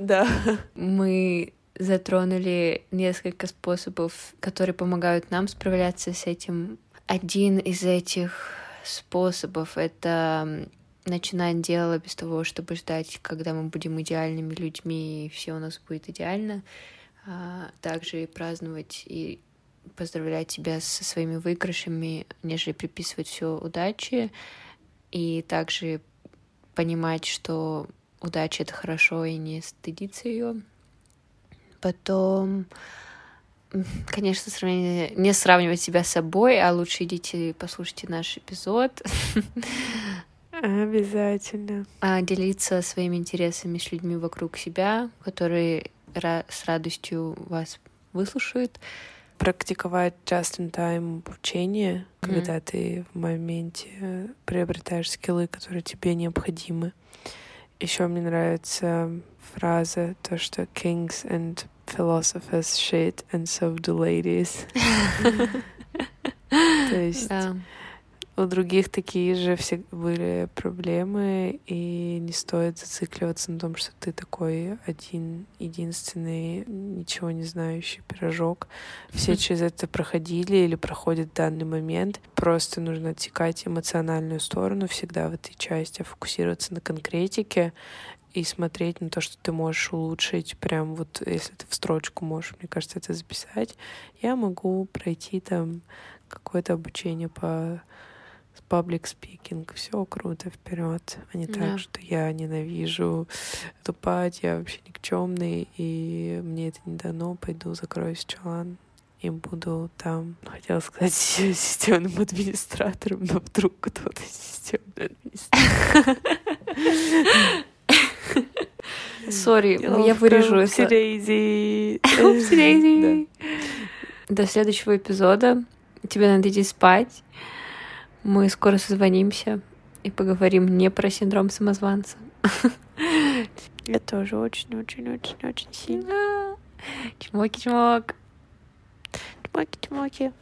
Да. 0.00 0.26
Мы 0.74 1.52
затронули 1.78 2.86
несколько 2.90 3.46
способов, 3.46 4.34
которые 4.40 4.74
помогают 4.74 5.30
нам 5.30 5.46
справляться 5.48 6.12
с 6.12 6.26
этим. 6.26 6.78
Один 7.06 7.58
из 7.58 7.82
этих 7.82 8.50
способов— 8.82 9.76
это 9.76 10.66
начинать 11.04 11.60
дело 11.60 11.98
без 11.98 12.14
того, 12.14 12.44
чтобы 12.44 12.76
ждать, 12.76 13.18
когда 13.22 13.54
мы 13.54 13.64
будем 13.64 14.00
идеальными 14.00 14.54
людьми, 14.54 15.26
и 15.26 15.28
все 15.28 15.52
у 15.52 15.58
нас 15.58 15.80
будет 15.86 16.08
идеально. 16.08 16.62
А 17.26 17.70
также 17.80 18.24
и 18.24 18.26
праздновать 18.26 19.04
и 19.06 19.40
поздравлять 19.96 20.50
себя 20.50 20.80
со 20.80 21.04
своими 21.04 21.36
выигрышами, 21.36 22.26
нежели 22.42 22.72
приписывать 22.72 23.28
все 23.28 23.56
удаче. 23.56 24.30
И 25.10 25.42
также 25.42 26.00
понимать, 26.74 27.24
что 27.24 27.86
удача 28.20 28.62
это 28.62 28.74
хорошо 28.74 29.24
и 29.24 29.36
не 29.36 29.62
стыдиться 29.62 30.28
ее. 30.28 30.56
Потом, 31.80 32.66
конечно, 34.06 34.50
сравнение, 34.50 35.10
не 35.16 35.32
сравнивать 35.32 35.80
себя 35.80 36.02
с 36.02 36.08
собой, 36.08 36.60
а 36.60 36.72
лучше 36.72 37.04
идите 37.04 37.54
послушайте 37.54 38.06
наш 38.08 38.38
эпизод. 38.38 39.02
Обязательно. 40.64 41.84
А 42.00 42.22
делиться 42.22 42.80
своими 42.80 43.16
интересами 43.16 43.76
с 43.76 43.92
людьми 43.92 44.16
вокруг 44.16 44.56
себя, 44.56 45.10
которые 45.22 45.90
с 46.14 46.64
радостью 46.64 47.36
вас 47.36 47.78
выслушают. 48.14 48.80
Практиковать 49.36 50.14
just-in-time 50.24 51.22
обучение, 51.26 52.06
mm-hmm. 52.22 52.34
когда 52.34 52.60
ты 52.60 53.04
в 53.12 53.18
моменте 53.18 54.30
приобретаешь 54.46 55.10
скиллы, 55.10 55.48
которые 55.48 55.82
тебе 55.82 56.14
необходимы. 56.14 56.92
Еще 57.78 58.06
мне 58.06 58.22
нравится 58.22 59.10
фраза, 59.54 60.14
то, 60.22 60.38
что 60.38 60.62
kings 60.62 61.28
and 61.28 61.66
philosophers 61.86 62.78
shit, 62.78 63.22
and 63.32 63.42
so 63.42 63.76
do 63.76 63.98
ladies. 63.98 64.66
То 66.48 66.96
есть 66.96 67.30
у 68.36 68.46
других 68.46 68.88
такие 68.88 69.34
же 69.34 69.54
все 69.56 69.82
были 69.92 70.48
проблемы, 70.54 71.60
и 71.66 72.18
не 72.20 72.32
стоит 72.32 72.78
зацикливаться 72.78 73.52
на 73.52 73.58
том, 73.58 73.76
что 73.76 73.92
ты 74.00 74.12
такой 74.12 74.78
один, 74.86 75.46
единственный, 75.58 76.64
ничего 76.66 77.30
не 77.30 77.44
знающий 77.44 78.02
пирожок. 78.08 78.68
Все 79.10 79.36
через 79.36 79.62
это 79.62 79.86
проходили 79.86 80.56
или 80.56 80.74
проходят 80.74 81.30
в 81.30 81.34
данный 81.34 81.64
момент. 81.64 82.20
Просто 82.34 82.80
нужно 82.80 83.10
отсекать 83.10 83.66
эмоциональную 83.66 84.40
сторону 84.40 84.88
всегда 84.88 85.28
в 85.28 85.34
этой 85.34 85.54
части, 85.54 86.02
фокусироваться 86.02 86.74
на 86.74 86.80
конкретике 86.80 87.72
и 88.32 88.42
смотреть 88.42 89.00
на 89.00 89.10
то, 89.10 89.20
что 89.20 89.38
ты 89.38 89.52
можешь 89.52 89.92
улучшить, 89.92 90.58
прям 90.58 90.96
вот 90.96 91.22
если 91.24 91.54
ты 91.54 91.66
в 91.68 91.74
строчку 91.74 92.24
можешь, 92.24 92.54
мне 92.58 92.68
кажется, 92.68 92.98
это 92.98 93.12
записать, 93.12 93.76
я 94.20 94.34
могу 94.34 94.86
пройти 94.86 95.38
там 95.38 95.82
какое-то 96.28 96.72
обучение 96.72 97.28
по 97.28 97.80
паблик 98.62 99.06
спикинг, 99.06 99.74
все 99.74 100.04
круто 100.04 100.50
вперед, 100.50 101.18
а 101.32 101.36
не 101.36 101.46
да. 101.46 101.54
так, 101.54 101.78
что 101.78 102.00
я 102.00 102.32
ненавижу 102.32 103.28
тупать, 103.82 104.40
я 104.42 104.58
вообще 104.58 104.80
никчемный, 104.86 105.68
и 105.76 106.40
мне 106.42 106.68
это 106.68 106.80
не 106.86 106.96
дано, 106.96 107.34
пойду 107.36 107.74
закроюсь 107.74 108.24
в 108.24 108.28
чулан 108.28 108.76
и 109.20 109.30
буду 109.30 109.90
там, 109.96 110.36
хотела 110.44 110.80
сказать, 110.80 111.12
системным 111.14 112.20
администратором, 112.20 113.24
но 113.24 113.40
вдруг 113.40 113.74
кто-то 113.80 114.22
системный 114.22 115.06
администратор. 115.06 116.16
Сори, 119.30 119.78
я 120.06 120.14
вырежу 120.14 120.56
это. 120.56 120.70
До 124.28 124.46
следующего 124.46 124.96
эпизода. 124.96 125.64
Тебе 126.08 126.28
надо 126.28 126.48
идти 126.50 126.62
спать. 126.62 127.22
Мы 128.24 128.48
скоро 128.48 128.78
созвонимся 128.78 129.60
и 130.02 130.10
поговорим 130.10 130.78
не 130.78 130.90
про 130.90 131.10
синдром 131.10 131.50
самозванца. 131.50 132.16
Я 133.86 133.98
тоже 133.98 134.38
очень-очень-очень-очень 134.38 135.72
сильно. 135.72 136.56
Чмоки-чмок. 137.18 138.14
Чмоки-чмоки. 139.42 140.32